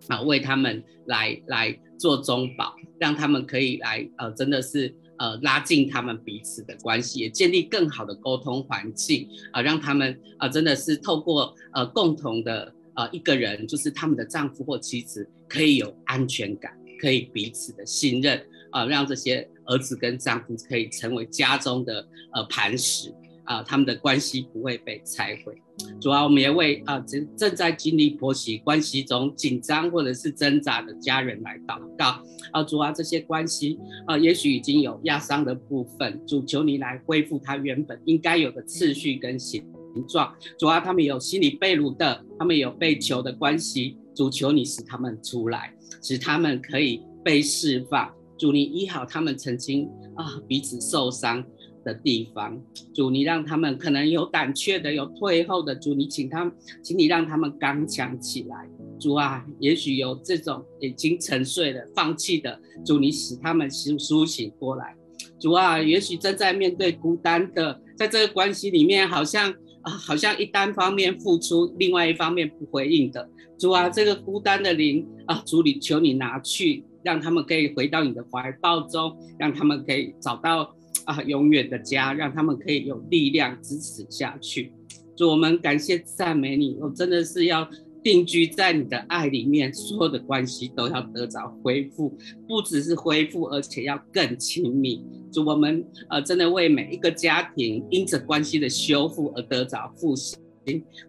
[0.08, 12.74] 啊、为他们来来做中保，让他们可以来呃真的是呃拉近他们彼此的关系，也建立更好的沟通环境啊、让他们啊、呃、真的是透过呃共同的。
[13.00, 18.38] 呃一个人，就是他们的丈夫或妻子可以有安全感，可以彼此的信任
[18.72, 23.14] 啊、呃，让这些儿子跟丈夫可以成为家中的呃磐石。
[23.46, 25.60] 啊，他们的关系不会被拆毁。
[26.00, 32.24] 主要我们也为啊正正在经历婆媳关系中紧张或者是挣扎的家人来祷告。
[32.52, 40.34] 啊，主啊，这些关系啊，也许已经有压伤的部分，主求你来恢复他原本应该有的次序跟形形状。
[40.58, 48.10] 主啊，他们有心理被掳的，他们有被囚的关系，主求你使他们出来，使他们可以被释放。
[48.38, 51.44] 主，你医好他们曾经啊彼此受伤
[51.84, 52.58] 的地方，
[52.94, 58.70] 主你让他们可能有胆怯的，有退后的，主你请他们，请你让他们刚强起来。
[58.98, 64.96] 主啊，也许有这种已经沉睡的、放弃的，主你使他们甦苏醒过来。
[65.38, 69.54] 主啊，也许正在面对孤单的，在这个关系里面，好像，
[69.90, 73.30] 好像一单方面付出，另外一方面不回应的。
[73.58, 80.76] 主啊，这个孤单的灵啊，主你求你拿去，让他们可以回到你的怀抱中，让他们可以找到。
[81.06, 84.72] 啊，永远的家，让他们可以有力量支持下去。
[85.16, 87.68] 主，我们感谢赞美你，我真的是要
[88.04, 95.04] 定居在你的爱里面，所有的关系都要得着恢复，不只是恢复，而且要更亲密。
[95.32, 100.38] 主，我们呃，真的为每一个家庭因着关系的修复而得着复兴，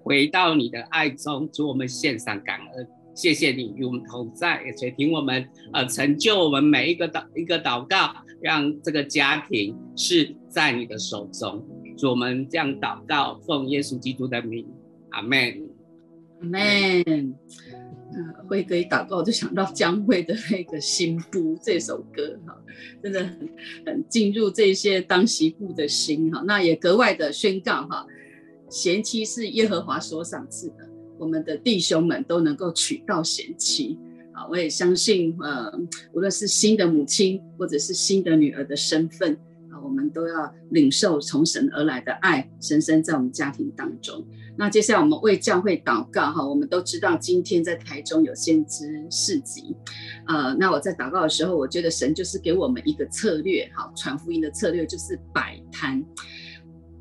[0.02, 1.48] 回到你的爱中。
[1.52, 8.14] 主，我们献上感恩，谢谢你与我们同在，也垂听我们呃，成就我们每一个祷一个祷告。
[8.42, 11.62] 让这个家庭是在你的手中，
[11.98, 14.66] 主，我们这样祷告，奉耶稣基督的名，
[15.10, 15.68] 阿门，
[16.40, 17.34] 阿门。
[18.12, 22.60] 嗯，辉哥一祷告，就想到江蕙的那个《新妇》这首歌，哈，
[23.00, 23.48] 真的很
[23.86, 28.04] 很进入这些当媳妇的心，哈，那也格外的宣告，哈，
[28.68, 30.88] 贤妻是耶和华所赏赐的，
[31.20, 33.96] 我们的弟兄们都能够娶到贤妻
[34.32, 34.44] 啊。
[34.48, 35.72] 我也相信，呃，
[36.12, 39.34] 无论是新的母亲，或者是新的女儿的身份，
[39.70, 44.26] 啊，我们都要领受从神而来的爱，深深在我们家庭当中。
[44.60, 49.74] 那接下来我们为教会祷告，哈，我们都知道今天在台中有先知市集，
[50.26, 56.04] 呃，那我在祷告的时候，我觉得神就是给我们一个策略，哈，传福音的策略就是摆摊。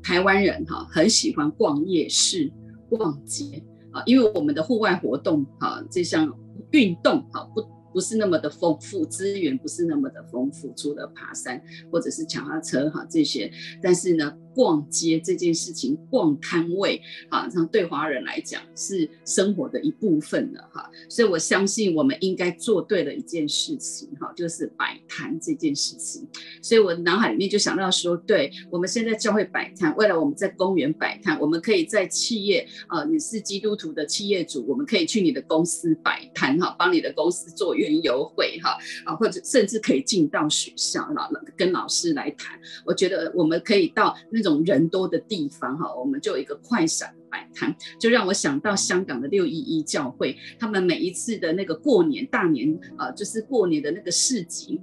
[0.02, 2.50] 台湾人哈很喜欢逛夜市、
[2.88, 6.34] 逛街啊，因为我们的户外活动，哈，这项。
[6.72, 7.60] 运动哈不
[7.92, 13.52] 不是那么的丰富，资源不是那么的丰富，除了爬山或者是脚踏车哈这些，
[13.82, 14.32] 但是呢。
[14.54, 26.26] 逛街这件事情，逛摊位，啊，像对华人来讲是生活的一部分了，哈，所以我相信我们应该做对了一件事情，哈，就是摆摊这件事情。
[26.60, 42.58] 所以我脑海里面就想到说，对，我们现在教会摆摊，未来我们在公园摆摊，我们可以在企业，啊，你是基督徒的企业主，我们可以去你的公司摆摊，哈，帮你的公司做园游会，哈，啊，或者甚至可以进到学校，老跟老师来谈。
[42.84, 44.16] 我觉得我们可以到。
[44.40, 54.80] 这种人多的地方哈，我们就有一个快闪摆摊，就让我想到香港的六一一教会，他们每一次的那个过年大年啊，就是过年的那个市集，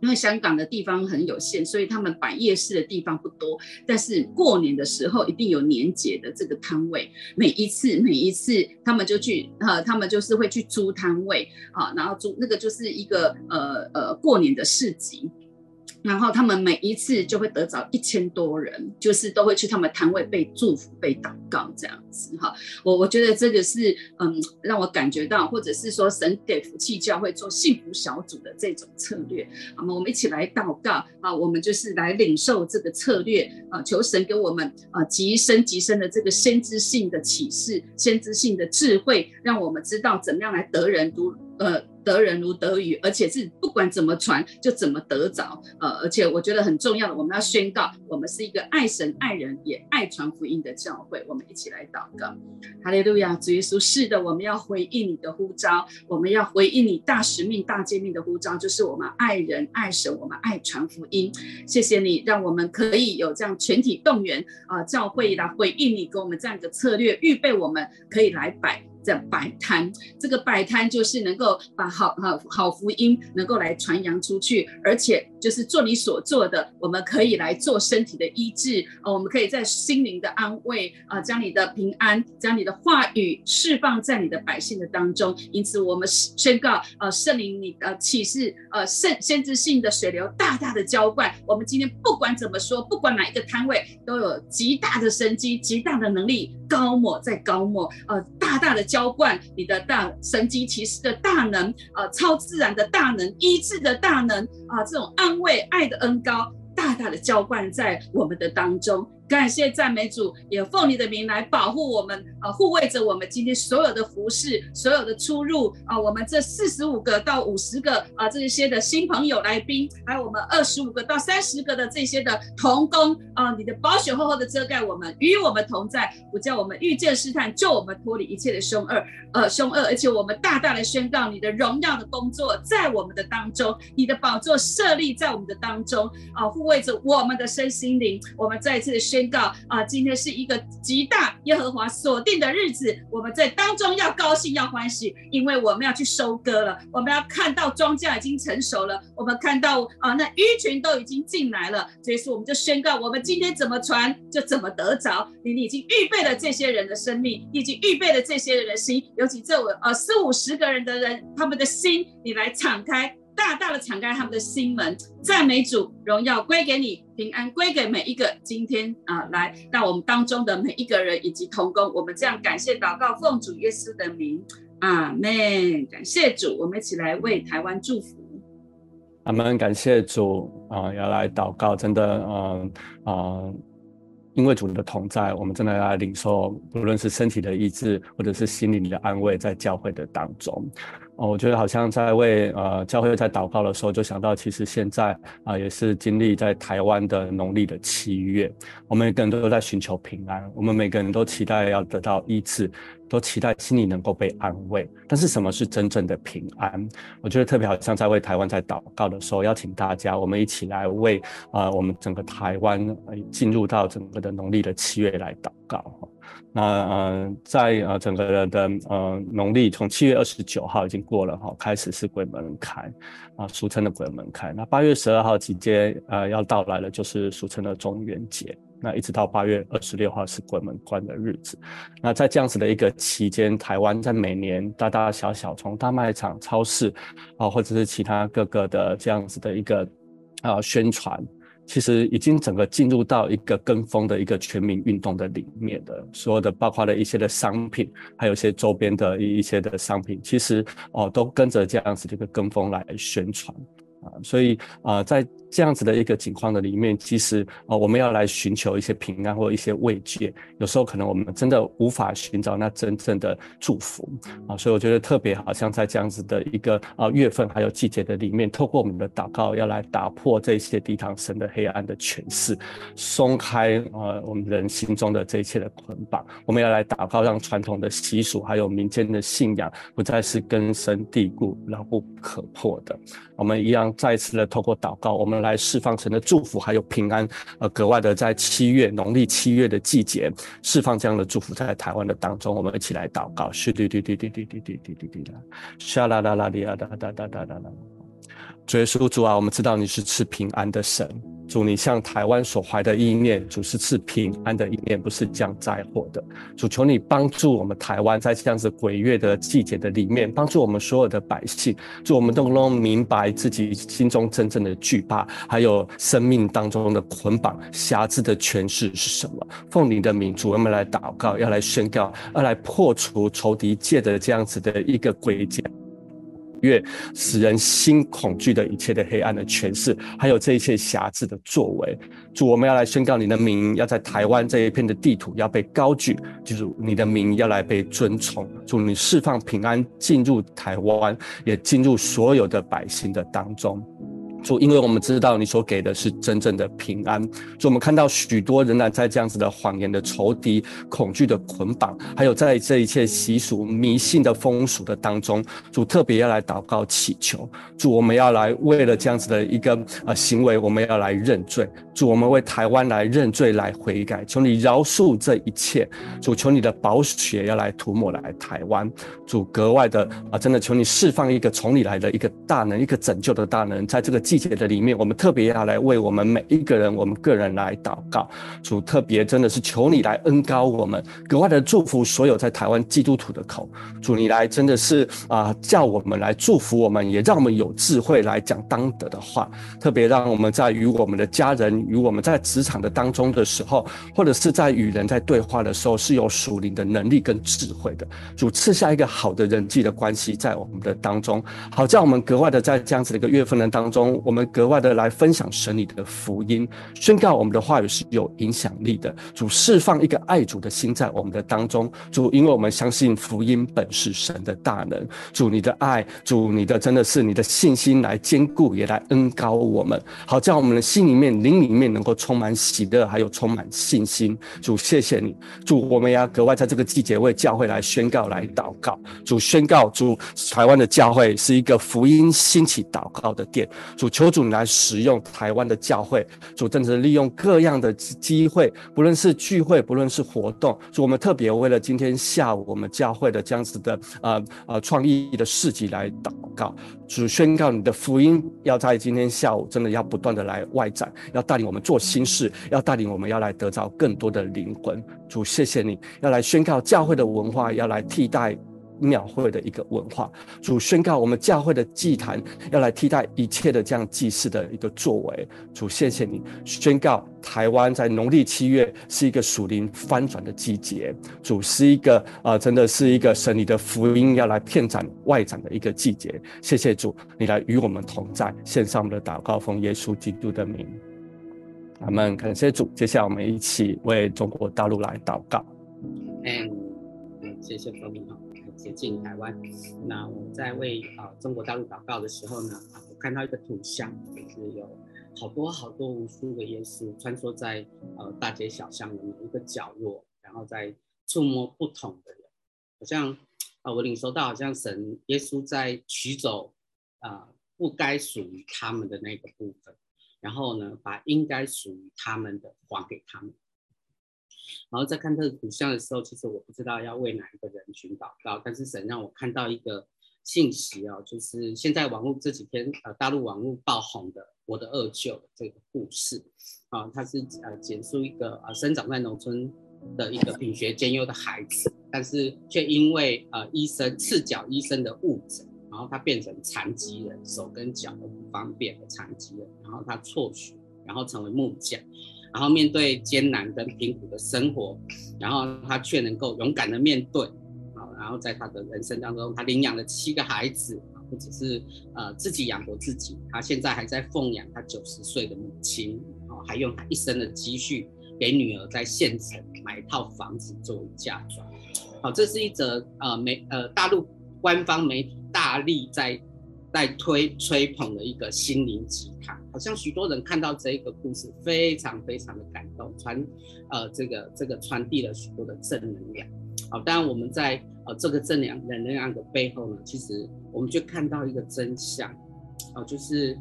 [0.00, 8.52] 因为香港的地方很有限，所以他们摆夜市的地方不多，但是过年的时候一定有年节的这个摊位，每一次每一次
[8.84, 15.28] 他们就去呃，他们就是会去租摊位啊，然后租那个就是一个呃呃过年的市集。
[16.06, 22.54] 然后他们每一次就会得着一千多人，就是都会去他们摊位被祝福、被祷告这样子哈。
[22.84, 29.46] 我我觉得这个是嗯，让我感觉到，或者是说神给福气教会做幸福小组的这种策略。
[29.74, 29.92] 好吗？
[29.92, 41.82] 我们一起来祷告啊，我们就是来领受这个策略啊，求神给我们啊极深极深的这个先知性的启示、先知性的智慧，让我们知道怎么样来得人如呃。
[42.06, 51.24] 得人如得鱼，而且是不管怎么传就怎么得着，呃，而且我觉得很重要的，我们要宣告，我们是一个爱神、爱人也爱传福音的教会。
[51.26, 52.32] 我们一起来祷告，
[52.84, 61.32] 哈利路亚，主耶稣，是的，我们要回应你的呼召，我们要回应你大使命、大诫命的呼召，就是我们爱人、爱神，我们爱传福音。
[61.66, 68.80] 谢谢你，让我们可以有这样全体动员啊、教会来回应你给我们这样一个策略，预备我们可以来摆。
[69.06, 85.32] 在摆摊，这个摆摊就是能够把好好好福音能够来传扬出去，而且就是做你所做的，我们可以来做身体的医治，呃，我们可以在心灵的安慰啊，将你的平安，将你的话语释放在你的百姓的当中。
[85.52, 91.32] 因此，我们宣告，呃，圣灵你的启示，呃，圣先知性的水流大大的浇灌。
[91.46, 98.56] 我们今天不管怎么说，不管哪一个摊位，都有极大的生机，极大的能力，高抹再高抹，呃，大。
[98.56, 106.50] 大的浇灌你的大神迹奇事的大能，呃，超自然的大能，医治的大能啊，这种安因为爱的恩高
[106.96, 109.06] 大的浇灌在我们的当中。
[109.28, 139.26] 感谢赞美主，也奉你的名来保护我们，啊，护卫着我们今天所有的服饰，所有的出入啊、我们这四十五个到五十个啊、呃，这些的新朋友来宾，还有我们二十五个到三十个的这些的同工啊、你的宝血厚厚的遮盖我们，与我们同在，不叫我们遇见试探，救我们脱离一切的凶恶，呃，凶恶，而且我们大大的宣告你的荣耀的工作在我们的当中，你的宝座设立在我们的当中啊，护卫着我们的身心灵，我们再次宣。
[139.28, 155.28] 告啊，今天是一个极大耶和华锁定的日子，我们在当中要高兴要欢喜，因为我们要去收割了，我们要看到庄稼已经成熟了，我们看到啊，那鱼群都已经进来了，所以说我们就宣告，我们今天怎么传就怎么得着。
[155.44, 163.16] 你你已经预备了这些人的生命，已经预备了这些人的心，尤其这呃四五十个人的人，他们的心，你来敞开。
[163.36, 174.42] 大大的敞开他们的心门，赞美主，荣耀归给你，平安归给每一个今天啊、呃、来到我们当中的每一个人以及同工，我们这样感谢祷告，奉主耶稣的名，
[174.80, 175.86] 阿门。
[175.90, 178.16] 感谢主，我们一起来为台湾祝福。
[179.24, 182.72] 阿门，感谢主啊、要来祷告，真的，嗯、
[183.04, 183.52] 呃、啊、
[184.34, 190.66] 因为主的同在，我们真的要来领受，不论是身体的医治，或者是心灵的安慰，在教会的当中。
[191.16, 198.52] 哦，我觉得好像在为呃教会在祷告的时候，就想到其实现在啊、也是经历在台湾的农历的七月，
[198.86, 202.70] 我们每个人都在寻求平安，我们每个人都期待要得到医治，
[203.08, 204.86] 都期待心里能够被安慰。
[205.08, 206.86] 但是什么是真正的平安？
[207.22, 212.94] 我觉得特别好像在为台湾在祷告的时候，邀请大家我们一起来为啊、我们整个台湾
[213.30, 216.10] 进入到整个的农历的七月来祷告。
[216.56, 222.90] 那呃，在呃整个人的呃农历从七月二十九号已经过了哈，开始是鬼门开
[223.36, 224.54] 啊，俗称的鬼门开。
[224.54, 228.56] 那八月十二号期间呃要到来了，就是俗称的中元节。
[228.80, 231.58] 那一直到八月二十六号是鬼门关的日子。
[232.00, 236.90] 那在这样子的一个期间，台湾在每年大大小小从大卖场、超市
[237.36, 239.86] 啊，或者是其他各个的这样子的一个
[240.40, 241.22] 啊宣传。
[241.66, 253.54] 其实已经整个进入到一个跟风的一个全民运动的里面的，所有的包括了一些的商品，还有一些周边的一一些的商品，其实哦都跟着这样子的一个跟风来宣传。
[254.02, 264.08] 啊，所以啊，在这样子的一个情况的里面，其实啊，我们要来寻求一些平安或一些慰藉，有时候可能我们真的无法寻找那真正的祝福
[264.46, 272.58] 啊，所以我觉得特别好像在这样子的一个啊月份还有季节的里面，透过我们的祷告，要来打破这些抵挡神的黑暗的权势，
[272.94, 282.98] 松开啊我们人心中的这一切的捆绑，我们要来祷告，让传统的习俗还有民间的信仰不再是根深蒂固、牢不可破的，
[283.36, 283.86] 我们一样。
[283.96, 287.26] 再次的透过祷告，我们来释放神的祝福，还有平安，
[287.58, 290.30] 呃，格外的在七月农历七月的季节，
[290.62, 293.50] 释放这样的祝福在台湾的当中，我们一起来祷告。
[293.52, 295.38] 是滴滴滴滴滴滴滴滴滴滴啦，
[295.78, 297.70] 沙啦啦啦哩啊哒哒哒哒哒啦。
[298.66, 301.08] 主耶稣主啊，我们知道你是赐平安的神。
[301.48, 306.22] 主，你向台湾所怀的意念，主是赐平安的意念，不是降灾祸的。
[306.56, 311.74] 主，求你帮助我们台湾，在这样子鬼月的季节的里面，帮助我们所有的百姓，
[312.04, 319.46] 祝我们都能明白自己心中真正的惧怕，还有生命当中的捆绑、瑕疵的诠释是什么。
[319.70, 325.62] 奉你的名，主，我们来祷告，要来宣告，要来破除仇敌借的这样子的一个诡计。
[326.66, 326.82] 越
[327.14, 331.96] 使人心恐惧的一切的黑暗的诠释，还有这一切瑕疵的作为，
[332.34, 338.48] 主，我们要来宣告你的名，要在台湾这一片的地图要被高举，就是你的名要来被尊崇。
[338.66, 343.80] 主，你释放平安进入台湾，也进入所有的百姓的当中。
[344.46, 347.20] 主，因为我们知道你所给的是真正的平安。
[347.58, 357.50] 主，我们看到许多仍然在这样子的谎言的仇敌、恐惧的捆绑，还有在这一切习俗、迷信的风俗的当中，主特别要来祷告祈求。
[357.76, 361.68] 主，我们要来为了这样子的一个呃行为，我们要来认罪。
[361.92, 365.88] 主，我们为台湾来认罪、来悔改，求你饶恕这一切。
[366.22, 368.88] 主，求你的宝血要来涂抹来台湾。
[369.26, 374.35] 主，格外的啊，真的求你释放一个从你来的一个大能、一个拯救的大能，在这个季。
[374.38, 378.28] 季节的里面，我们特别要来为我们每一个人，我们个人来祷告。
[378.62, 383.68] 主特别真的是求你来恩高我们，格外的祝福所有在台湾基督徒的口。
[384.02, 389.50] 主你来真的是啊、叫我们来祝福我们，也让我们有智慧来讲当得的话。
[389.80, 398.06] 特别让我们在与我们的家人、与我们在职场的当中的时候，或者是在与人在对话的时候，是有属灵的能力跟智慧的。
[398.36, 409.14] 主赐下一个好的人际的关系在我们的当中，好叫我们格外的在这样子的一个月份的当中，我们格外的来分享神你的福音，宣告我们的话语是有影响力的。
[409.32, 415.06] 主释放一个爱主的心在我们的当中，主，因为我们相信福音本是神的大能。
[415.32, 424.36] 主，你的爱，主，你的真的是你的信心来坚固，也来恩膏我们，好在我们的心里面、灵里面能够充满喜乐，还有充满信心。
[424.60, 428.98] 主，谢谢你，主，我们要格外在这个季节为教会来宣告、来祷告。
[429.24, 430.18] 主，宣告主，
[430.50, 433.68] 台湾的教会是一个福音兴起祷告的殿。
[433.96, 436.26] 主，求主来使用台湾的教会。
[436.54, 440.78] 主，正是利用各样的机会，不论是聚会，不论是活动。
[440.90, 446.74] 主，我们特别为了今天下午我们教会的这样子的呃呃创意的市集来祷告。
[447.06, 455.04] 主，宣告你的福音要在今天下午真的要不断的来外展，要带领我们做新事，要带领我们要来得着更多的灵魂。
[455.28, 458.56] 主，谢谢你要来宣告教会的文化要来替代。
[458.98, 460.30] 庙会的一个文化，
[460.62, 465.48] 主宣告我们教会的祭坛要来替代一切的这样祭祀的一个作为。
[465.74, 471.14] 主，谢谢你宣告台湾在农历七月是一个属灵翻转的季节。
[471.42, 476.40] 主是一个啊、呃，真的是一个神你的福音要来遍展外展的一个季节。
[476.62, 480.86] 谢谢主，你来与我们同在，献上我们的祷告，奉耶稣基督的名，
[482.00, 482.36] 阿门。
[482.36, 485.64] 感谢主，接下来我们一起为中国大陆来祷告。
[486.44, 488.26] 嗯，谢谢奉命
[488.76, 489.58] 接近台湾，
[490.06, 492.78] 那我在为啊中国大陆祷告的时候呢，
[493.10, 494.86] 我看到一个图像，就是有
[495.40, 500.94] 好多好多无数的耶稣穿梭在呃大街小巷的每一个角落，然后在
[501.26, 502.42] 触摸不同的人，
[503.00, 503.36] 好像
[503.82, 506.72] 啊我领受到好像神耶稣在取走
[507.20, 509.94] 啊不该属于他们的那个部分，
[510.40, 513.52] 然后呢把应该属于他们的还给他们。
[514.90, 520.06] 然后在看这个图像的时候，其实我不知道要为哪一个人群祷告，但是神让我看到一个
[520.44, 526.44] 信息哦，就是现在网络这几天呃大陆网络爆红的《我的二舅》这个故事
[526.90, 529.72] 啊，他是呃讲述一个呃生长在农村
[530.16, 542.00] 的一个品学兼优的孩子，但是却因为呃医生赤脚医生的误诊，然后他变成残疾人，手跟脚都不方便的残疾人，然后他辍学，然后成为木匠。
[542.56, 544.98] 然后面对艰难跟贫苦的生活，
[545.38, 547.44] 然后他却能够勇敢的面对，
[547.94, 550.98] 啊，然后在他的人生当中，他领养了七个孩子，
[551.28, 551.82] 不只是
[552.14, 558.08] 呃自己养活自己，他现在还在奉养他九十岁的母亲，啊，还用他一生的积蓄
[558.40, 561.66] 给女儿在县城买一套房子作为嫁妆。
[562.22, 564.26] 好，这是一则呃媒呃大陆
[564.62, 566.40] 官方媒体大力在。
[566.92, 573.46] 在推吹捧的一个心灵鸡汤，好像许多人看到这一个故事，非常非常的感动，传
[573.90, 576.48] 呃这个这个传递了许多的正能量。
[576.90, 582.30] 好，当然我们在呃这个正能量能量的背后呢，其实我们就看到一个真相，
[582.94, 583.58] 啊、就是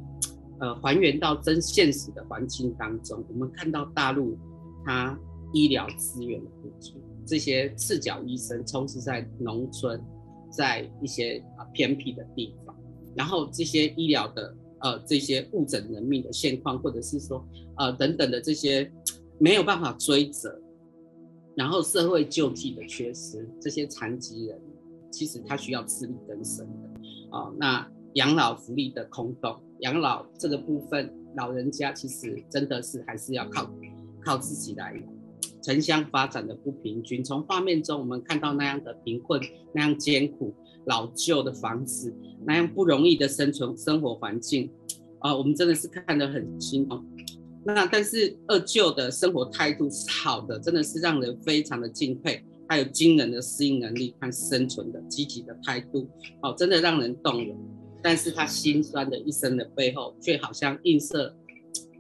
[0.62, 4.38] 呃还原到真现实的环境当中，我们看到大陆
[4.86, 5.20] 它
[5.52, 6.94] 医疗资源的不足，
[7.26, 10.00] 这些赤脚医生充斥在农村，
[10.50, 12.65] 在一些啊偏僻的地方。
[13.16, 17.46] 然后这些医疗的呃这些误诊人命的现况，或者是说
[17.78, 18.92] 呃等等的这些
[19.40, 20.60] 没有办法追责，
[21.56, 24.62] 然后社会救济的缺失，这些残疾人
[25.12, 33.70] 其实他需要自力更生的啊、那养老福利的空洞，养老这个部分，老人家其实真的是还是要靠
[34.24, 35.02] 靠自己来。
[35.62, 39.42] 城乡发展的不平均，从画面中我们看到那样的贫困，
[39.74, 40.54] 那样艰苦。
[40.86, 42.14] 老旧的房子，
[42.46, 44.72] 那样不容易的生存生活环境，
[45.20, 47.04] 啊、我们真的是看得很心痛。
[47.64, 52.44] 那但是二舅的生活态度是好的，真的是让人非常的敬佩。
[52.68, 56.10] 还有惊人的适应能力和生存的积极的态度，
[56.42, 57.56] 哦，真的让人动容。
[58.02, 61.36] 但是他心酸的一生的背后，却好像映射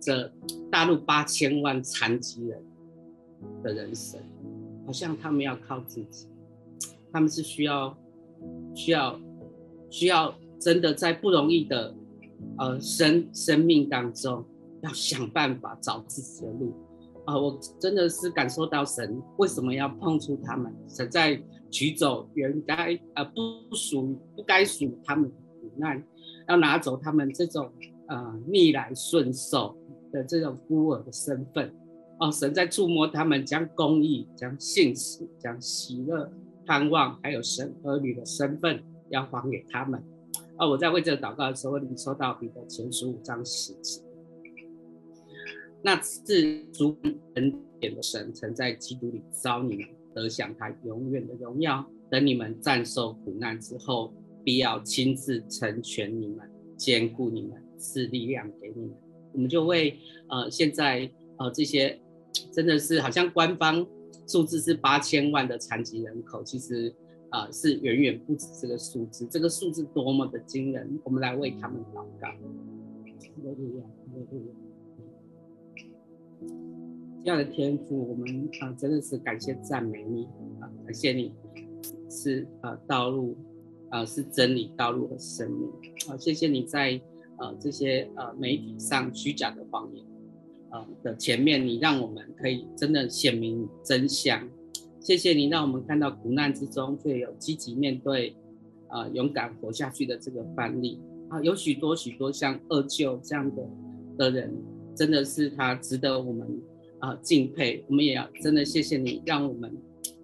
[0.01, 0.33] 着
[0.71, 2.63] 大陆八千万残疾人
[3.61, 4.19] 的人生，
[4.87, 6.27] 好像他们要靠自己，
[7.11, 7.95] 他们是需要。
[8.73, 9.19] 需要，
[9.89, 11.95] 需要真的在不容易的，
[12.57, 14.43] 呃生生命当中，
[14.81, 16.73] 要想办法找自己的路，
[17.25, 26.03] 啊、呃，我真的是感受到神为什么要碰触他们，神在取走原该呃不属于不该属他们的苦难，
[26.47, 27.71] 要拿走他们这种
[28.07, 29.75] 呃逆来顺受
[30.11, 31.73] 的这种孤儿的身份。
[32.17, 36.31] 哦，神在触摸他们，将公义、将信实、将喜乐、
[36.65, 40.03] 盼望，还有神儿女的身份要还给他们。
[40.57, 44.01] 啊，我在为这个祷告的时候，领受到彼得前书五章十节，
[45.81, 46.97] 那是主
[47.35, 51.85] 恩典的神曾在基督里召你们，得享他永远的荣耀。
[52.09, 54.13] 等你们战受苦难之后，
[54.43, 58.91] 必要亲自成全你们，坚固你们，赐力量给你们。
[59.33, 59.99] 我们就为
[60.29, 61.99] 呃现在呃这些。
[62.51, 63.87] 真的是好像官方
[64.27, 66.93] 数字是八千万的残疾人口，其实
[67.29, 69.27] 啊、是远远不止这个数字。
[69.27, 72.29] 这个数字多么的惊人，我们来为他们祷告。
[77.23, 80.25] 这样的天父，我们啊、真的是感谢赞美你
[80.61, 81.33] 啊，感谢你
[82.09, 83.35] 是呃道路
[83.89, 85.69] 啊、是真理道路和生命
[86.07, 87.01] 啊，谢谢你在
[87.37, 90.05] 呃这些呃媒体上虚假的谎言。
[90.71, 94.47] 呃的前面，你让我们可以真的显明真相。
[94.99, 98.35] 谢谢你让我们看到苦难之中却有积极面对，
[98.89, 100.99] 呃，勇敢活下去的这个范例
[101.29, 103.69] 啊，有许多许多像二舅这样的
[104.17, 104.51] 的人，
[104.95, 106.47] 真的是他值得我们
[106.99, 107.85] 啊敬佩。
[107.87, 109.71] 我们也要真的谢谢你，让我们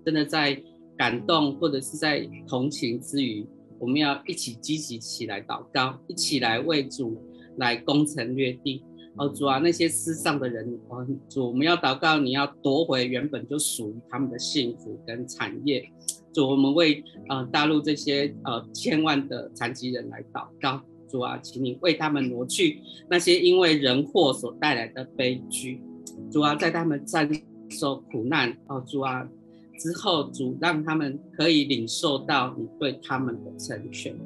[0.03, 0.59] 真的在
[0.97, 3.45] 感动或者是在同情之余，
[3.77, 7.21] 我们要一起积极起来祷告，一起来为主
[7.57, 8.83] 来攻城略地。
[9.21, 15.87] 哦，主啊，那些世上的人，哦，主，我们要祷告，你要夺回原本就属于他们的幸福跟产业。
[16.33, 20.81] 主，我们为呃大陆这些呃千万的残疾人来祷告。
[21.07, 25.79] 主啊，请你为他们挪去那些因为人祸所带来的悲剧。
[26.31, 27.29] 主啊，在他们战
[27.69, 29.29] 受苦难，哦，主啊，
[29.77, 34.17] 之后主让他们可以领受到你对他们的成全，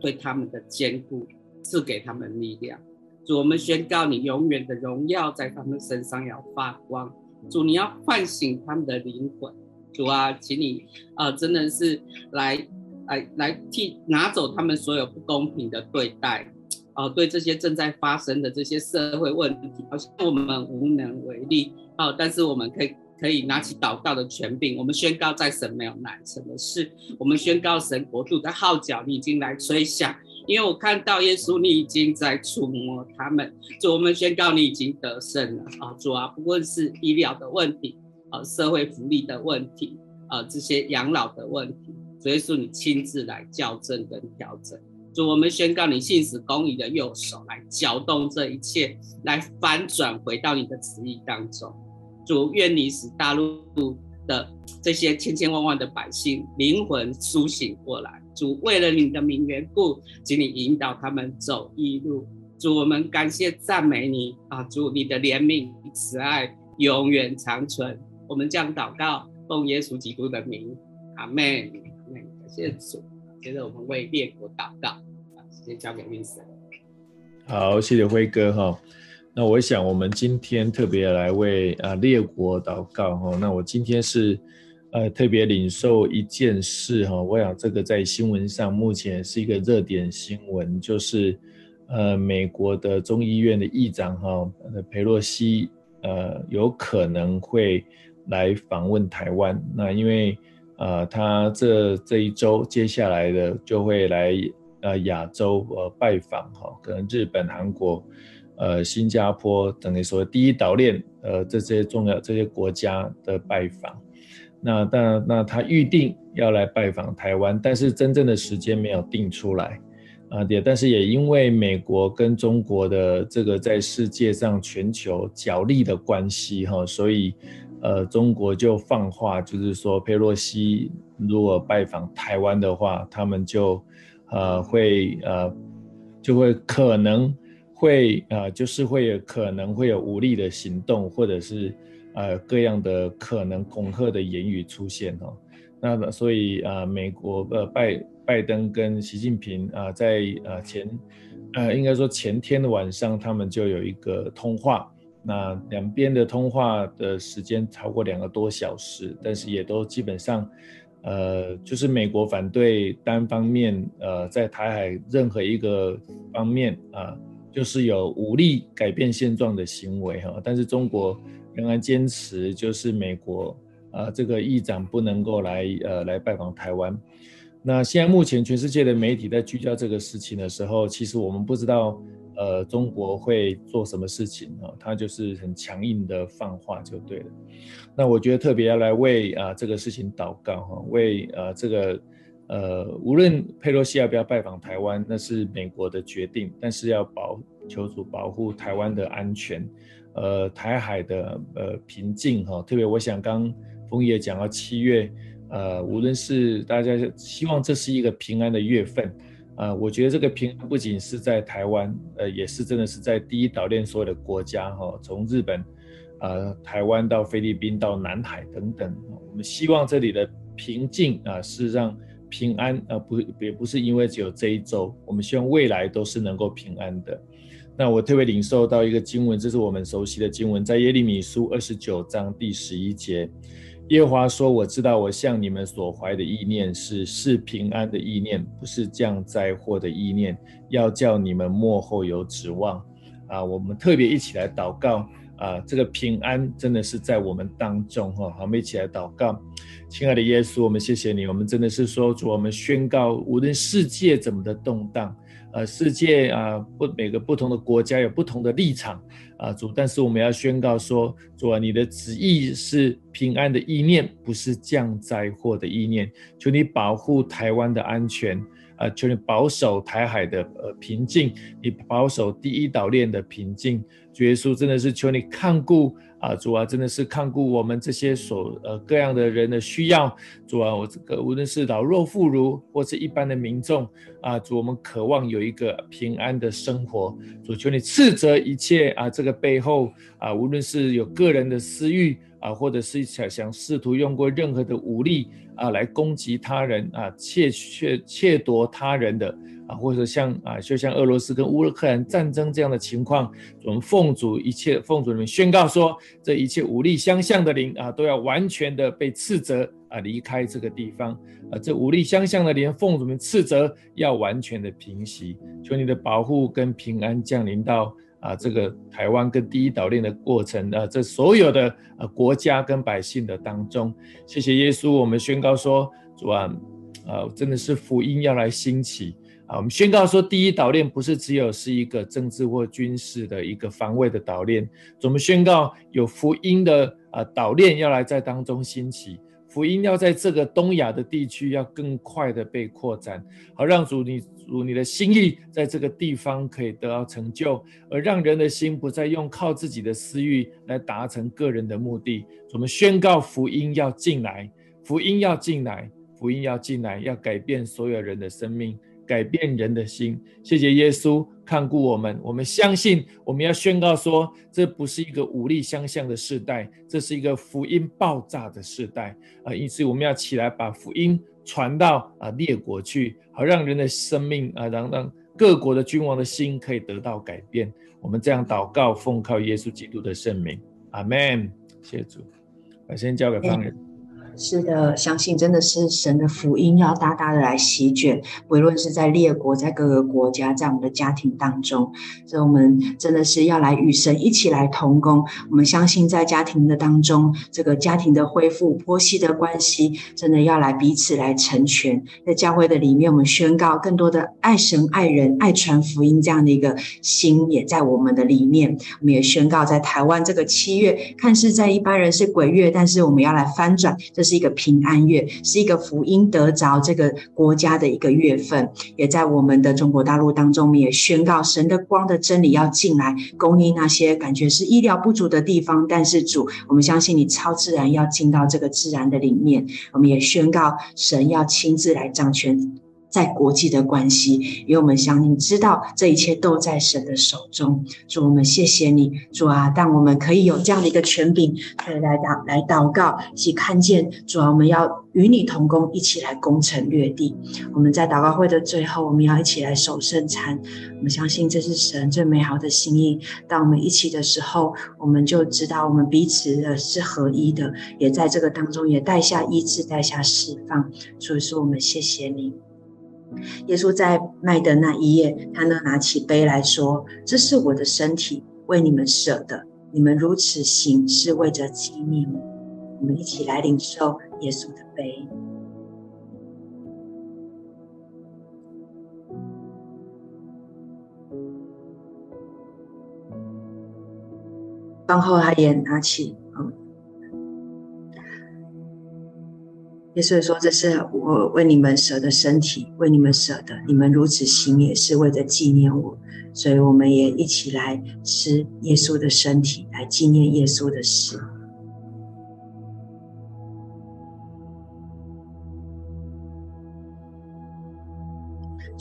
[0.00, 1.26] 对他们的坚固，
[1.62, 2.80] 赐给他们力量。
[3.28, 7.12] 主，我们宣告你永远的荣耀在他们身上要发光。
[7.50, 9.52] 主，你要唤醒他们的灵魂。
[9.92, 12.00] 主啊，请你啊、真的是
[12.32, 12.66] 来
[13.06, 16.50] 来来替拿走他们所有不公平的对待。
[16.94, 21.74] 啊、对这些正在发生的这些社会问题，好像我们无能为力。
[21.96, 26.90] 啊、但是我们可以可以拿起祷告的权柄，我们宣告在神没有难成的事。
[27.18, 30.14] 我们宣告神国度的号角，你已经来吹响。
[30.48, 35.92] 因为我看到耶稣，你已经在触摸他们，主，我们宣告你已经得胜了啊！
[36.00, 37.98] 主啊，不论是医疗的问题，
[38.30, 44.80] 啊，社会福利的问题，啊，这些养老的问题，主耶稣你亲自来校正跟调整。
[45.14, 51.70] 主，我们宣告你信实公义的右手来搅动这一切，来翻转回到你的旨意当中。
[52.26, 53.60] 主，愿你使大陆
[54.26, 54.50] 的
[54.82, 58.22] 这些千千万万的百姓灵魂苏醒过来。
[58.38, 62.24] 主，为了你的名缘故，请你引导他们走义路。
[62.56, 64.62] 主，我们感谢赞美你啊！
[64.64, 67.98] 主，你的怜悯慈爱永远长存。
[68.28, 70.76] 我们将祷告，奉耶稣基督的名，
[71.16, 71.34] 阿门。
[71.34, 72.22] 阿门。
[72.38, 73.02] 感谢主。
[73.42, 76.44] 接着我们为列国祷告，啊，时间交给 Vincent。
[77.46, 78.80] 好，谢谢辉哥哈。
[79.34, 83.36] 那我想我们今天特别来为啊列国祷告哈。
[83.40, 84.38] 那我今天是。
[84.92, 91.38] 呃，特别领受一件事哈，我想这个在新闻上目前是一个热点新闻，就是
[91.88, 94.50] 呃，美国的众议院的议长哈，
[94.90, 95.68] 佩洛西
[96.02, 97.84] 呃，有可能会
[98.28, 99.62] 来访问台湾。
[99.76, 100.38] 那因为
[100.78, 104.34] 呃，他这这一周接下来的就会来
[104.80, 108.02] 呃亚洲呃拜访哈，可能日本、韩国、
[108.56, 114.00] 呃新加坡等于说第一岛链呃这些重要这些国家的拜访。
[114.60, 119.80] 那当然，那他预定要来拜访台湾，但是真正的时间没有定出来，
[120.30, 127.32] 啊，也但是也因为美国跟中国的这个在世界上全球角力的关系哈，所以
[127.82, 133.80] 呃，中国就放话，就是说佩洛西如果拜访台湾的话，他们就
[134.32, 135.56] 呃会呃
[136.20, 137.32] 就会可能
[137.74, 141.72] 会呃就是会有可能会有武力的行动，或者是。
[142.18, 145.32] 呃，各样的可能恐吓的言语出现哈，
[145.80, 150.90] 那所以啊，美国呃拜拜登跟习近平啊，在呃前
[151.54, 154.92] 呃应该说前天的晚上，他们就有一个通话，
[155.22, 160.50] 那两边的通话的时间超过两个多小时，但是也都基本上
[161.02, 165.96] 呃就是美国反对单方面呃在台海任何一个
[166.32, 167.16] 方面啊，
[167.52, 171.16] 就是有武力改变现状的行为哈，但是中国。
[171.58, 173.54] 仍然坚持就是美国
[173.90, 176.96] 啊、这个议长不能够来呃来拜访台湾。
[177.62, 182.00] 那现在目前全世界的媒体在聚焦这个事情的时候，其实我们不知道
[182.36, 187.26] 呃中国会做什么事情啊，他就是很强硬的放话就对了。
[187.96, 192.00] 那我觉得特别要来为啊这个事情祷告哈，为啊这个
[192.48, 199.68] 呃无论佩洛西要不要拜访台湾，那是美国的决定，但是要保求主保护台湾的安全，
[200.20, 203.52] 呃台海的呃平静哈，特别我想刚
[203.88, 205.10] 枫叶讲到七月。
[205.50, 209.10] 呃，无论是大家希望这是一个平安的月份，
[209.56, 215.64] 啊、我觉得这个平安不仅是在台湾，呃，也是真的是在第一岛链所有的国家哈、哦，从日本，
[216.20, 218.94] 呃，台湾到菲律宾到南海等等，
[219.30, 221.96] 我们希望这里的平静啊、是让
[222.28, 227.18] 平安，啊、不也不是因为只有这一周，我们希望未来都是能够平安的。
[227.78, 233.30] 那我特别领受到一个经文，这是我们熟悉的经文，在耶利米书二十九章第十一节。
[233.90, 240.36] 耶华说：“我知道，我向你们所怀的意念是是平安的意念，不是降灾祸的意念，
[240.70, 242.84] 要叫你们末后有指望。”
[243.28, 248.36] 啊，我们特别一起来祷告啊，这个平安真的是在我们当中哈。
[248.40, 249.40] 我们一起来祷告，
[249.88, 255.14] 亲爱的耶稣，我们谢谢你，我们真的是说主，我们宣告，无论世界怎么的动荡。
[255.52, 259.02] 呃，世界啊，不，每个不同的国家有不同的立场
[259.38, 266.10] 啊，主，但是我们要宣告说，主啊，你的旨意是平安的意念，不是降灾祸的意念。
[266.38, 268.38] 求你保护台湾的安全
[268.76, 271.32] 啊，求你保守台海的呃平静，
[271.62, 273.82] 你保守第一岛链的平静。
[274.12, 275.96] 主耶稣真的是求你看顾。
[276.20, 280.14] 啊，主啊，真的是看顾我们这些所呃各样的人的需要。
[280.46, 283.88] 主啊，我这个无论是老弱妇孺或是一般的民众
[284.20, 287.16] 啊，主，我们渴望有一个平安的生活。
[287.44, 299.38] 主，求你斥责一切啊，这个背后啊，无论是有个人的私欲啊，或者是想想试图用过任何的武力啊来攻击他人啊，窃窃窃夺他人的。
[299.68, 303.30] 啊，或者像啊，就像俄罗斯跟乌克兰战争这样的情况，
[303.64, 311.12] 我们奉主一切奉主里面宣告说，这一切武力相向的灵啊，都要完全的被斥责啊，离开这个地方
[311.52, 323.94] 啊，这武力相向的灵奉主们斥责要完全的平息，求你的保护跟平安降临到啊这个台湾跟第一岛链的过程啊，这所有的啊国家跟百姓的当中，
[324.26, 326.50] 谢谢耶稣，我们宣告说主啊，
[327.06, 329.14] 啊真的是福音要来兴起。
[329.48, 334.68] 啊，我们宣告说，第一岛链不是只有是一个政治或军事的一个防卫的岛链，
[335.02, 339.18] 我们宣告有福音的啊岛链要来在当中兴起，
[339.48, 343.24] 福音要在这个东亚的地区要更快的被扩展，
[343.54, 352.22] 好让主你主你的心意在这个地方可以得到成就，而让人的心不再用靠自己的私欲来达成个人的目的。
[352.52, 354.50] 我们宣告福音要进来，
[354.84, 358.78] 福音要进来，福音要进来，要改变所有人的生命。
[359.08, 362.20] 改变人的心，谢谢耶稣看顾我们。
[362.22, 369.54] 我们相信，我们要宣告说，这不是一个武力相向的时代，这是一个福音爆炸的时代啊！
[369.54, 377.72] 因此，我们要起来把福音传到啊列国去，好让人的生命啊，让让各国的君王的心可以得到改变。
[378.02, 381.50] 我们这样祷告，奉靠耶稣基督的圣名，阿门。
[381.82, 382.20] 谢谢主，
[382.86, 383.87] 我先交给方人。
[384.38, 391.90] 是的，相信真的是神的福音要大大的来席卷，无论是在列国，在各个国家，在我们的家庭当中，
[392.24, 395.24] 所以我们真的是要来与神一起来同工。
[395.50, 402.04] 我们相信在家庭的当中，这个家庭的恢复、婆媳的关系，真的要来彼此来成全。
[402.24, 408.78] 在教会的里面，我们宣告更多的爱神、爱人、爱传福音这样的一个心，也在我们的里面。
[409.00, 425.86] 我们也宣告，在台湾这个七月，看似在一般人是鬼月，但是我们要来翻转，这是一个平安月，是一个福音得着这个国家的一个月份，也在我们的中国大陆当中，我们也宣告神的光的真理要进来，供应那些感觉是医疗不足的地方。
[425.88, 432.80] 但是主，我们相信你超自然要进到这个自然的里面，我们也宣告神要亲自来掌权。
[433.10, 434.34] 在国际的关系，
[434.66, 437.84] 因为我们相信知道这一切都在神的手中。
[438.06, 447.34] 主，我们谢谢你，主啊，但我们可以有这样的一个权柄，可以来祷来祷告，一起看见主啊，我们要与你同工，一起来攻城略地。
[447.72, 450.60] 我们在祷告会的最后，我们要一起来守圣餐。
[450.96, 453.18] 我们相信这是神最美好的心意。
[453.48, 460.90] 当我们一起的时候，我们就知道我们彼此的是合一的，也在这个当中也带下医治，带下释放。
[461.18, 462.52] 所以说，我们谢谢你。
[463.66, 469.64] 耶稣在卖的那一夜，他呢拿起杯来说：“这是我的身体，为你们舍的。
[469.92, 472.40] 你们如此行，是为着纪念我。”
[473.00, 475.28] 我们一起来领受耶稣的杯。
[485.06, 486.36] 饭后他也拿起。
[490.18, 496.18] 耶稣说：“这是我为你们舍的身体，为你们舍的，你们如此行也是为了纪念我。”
[496.52, 501.38] 所以我们也一起来吃耶稣的身体，来纪念耶稣的死。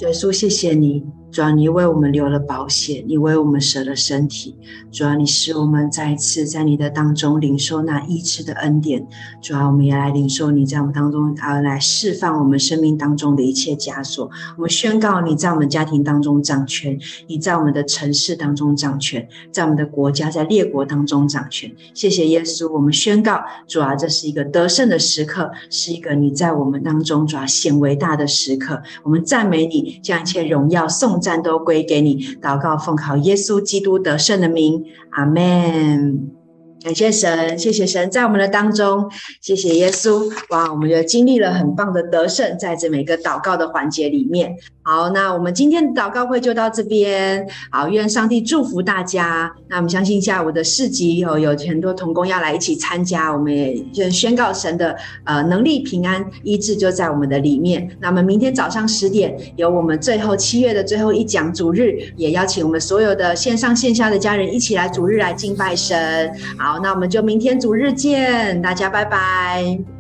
[0.01, 1.03] 耶稣，谢谢你。
[1.38, 4.56] 主啊，你为我们留了保险，你为我们舍了身体。
[4.92, 9.08] 主啊，你使我们再一次在你的当中领受那医治的恩典。
[9.40, 14.28] 主啊，我们也来领受你在我们当中啊，来释放我们生命当中的一切枷锁。
[14.56, 21.72] 我们宣告你在我们家庭当中掌权，你在我们的城市当中掌权，在我们的国家、在列国当中掌权。
[21.94, 28.82] 谢谢耶稣，我们宣告，主啊，这是一个得胜的时刻，是一个你在我们当中主啊显伟大的时刻。
[29.04, 36.32] 我们赞美你，将一切荣耀颂赞都归给你，祷告奉靠耶稣基督得胜的名，阿门。
[36.82, 39.12] 感谢神，谢谢神在我们的当中，
[39.42, 40.32] 谢谢耶稣。
[40.52, 44.56] 哇，我们就经历了很棒的得胜，在这每个祷告的环节里面。
[44.88, 47.46] 好，那我们今天的祷告会就到这边。
[47.70, 49.52] 好，愿上帝祝福大家。
[49.68, 57.86] 那我们相信下午的市集有有很多同工要来一起参加，我们也就宣告神的呃能力、平安、医治就在我们的里面。
[58.00, 66.32] 那么明天早上十点有我们最后七月的最后一讲主日，也邀请我们所有的线上线下的家人一起来主日来敬拜神。
[66.58, 69.97] 好，那我们就明天主日见，大家拜拜。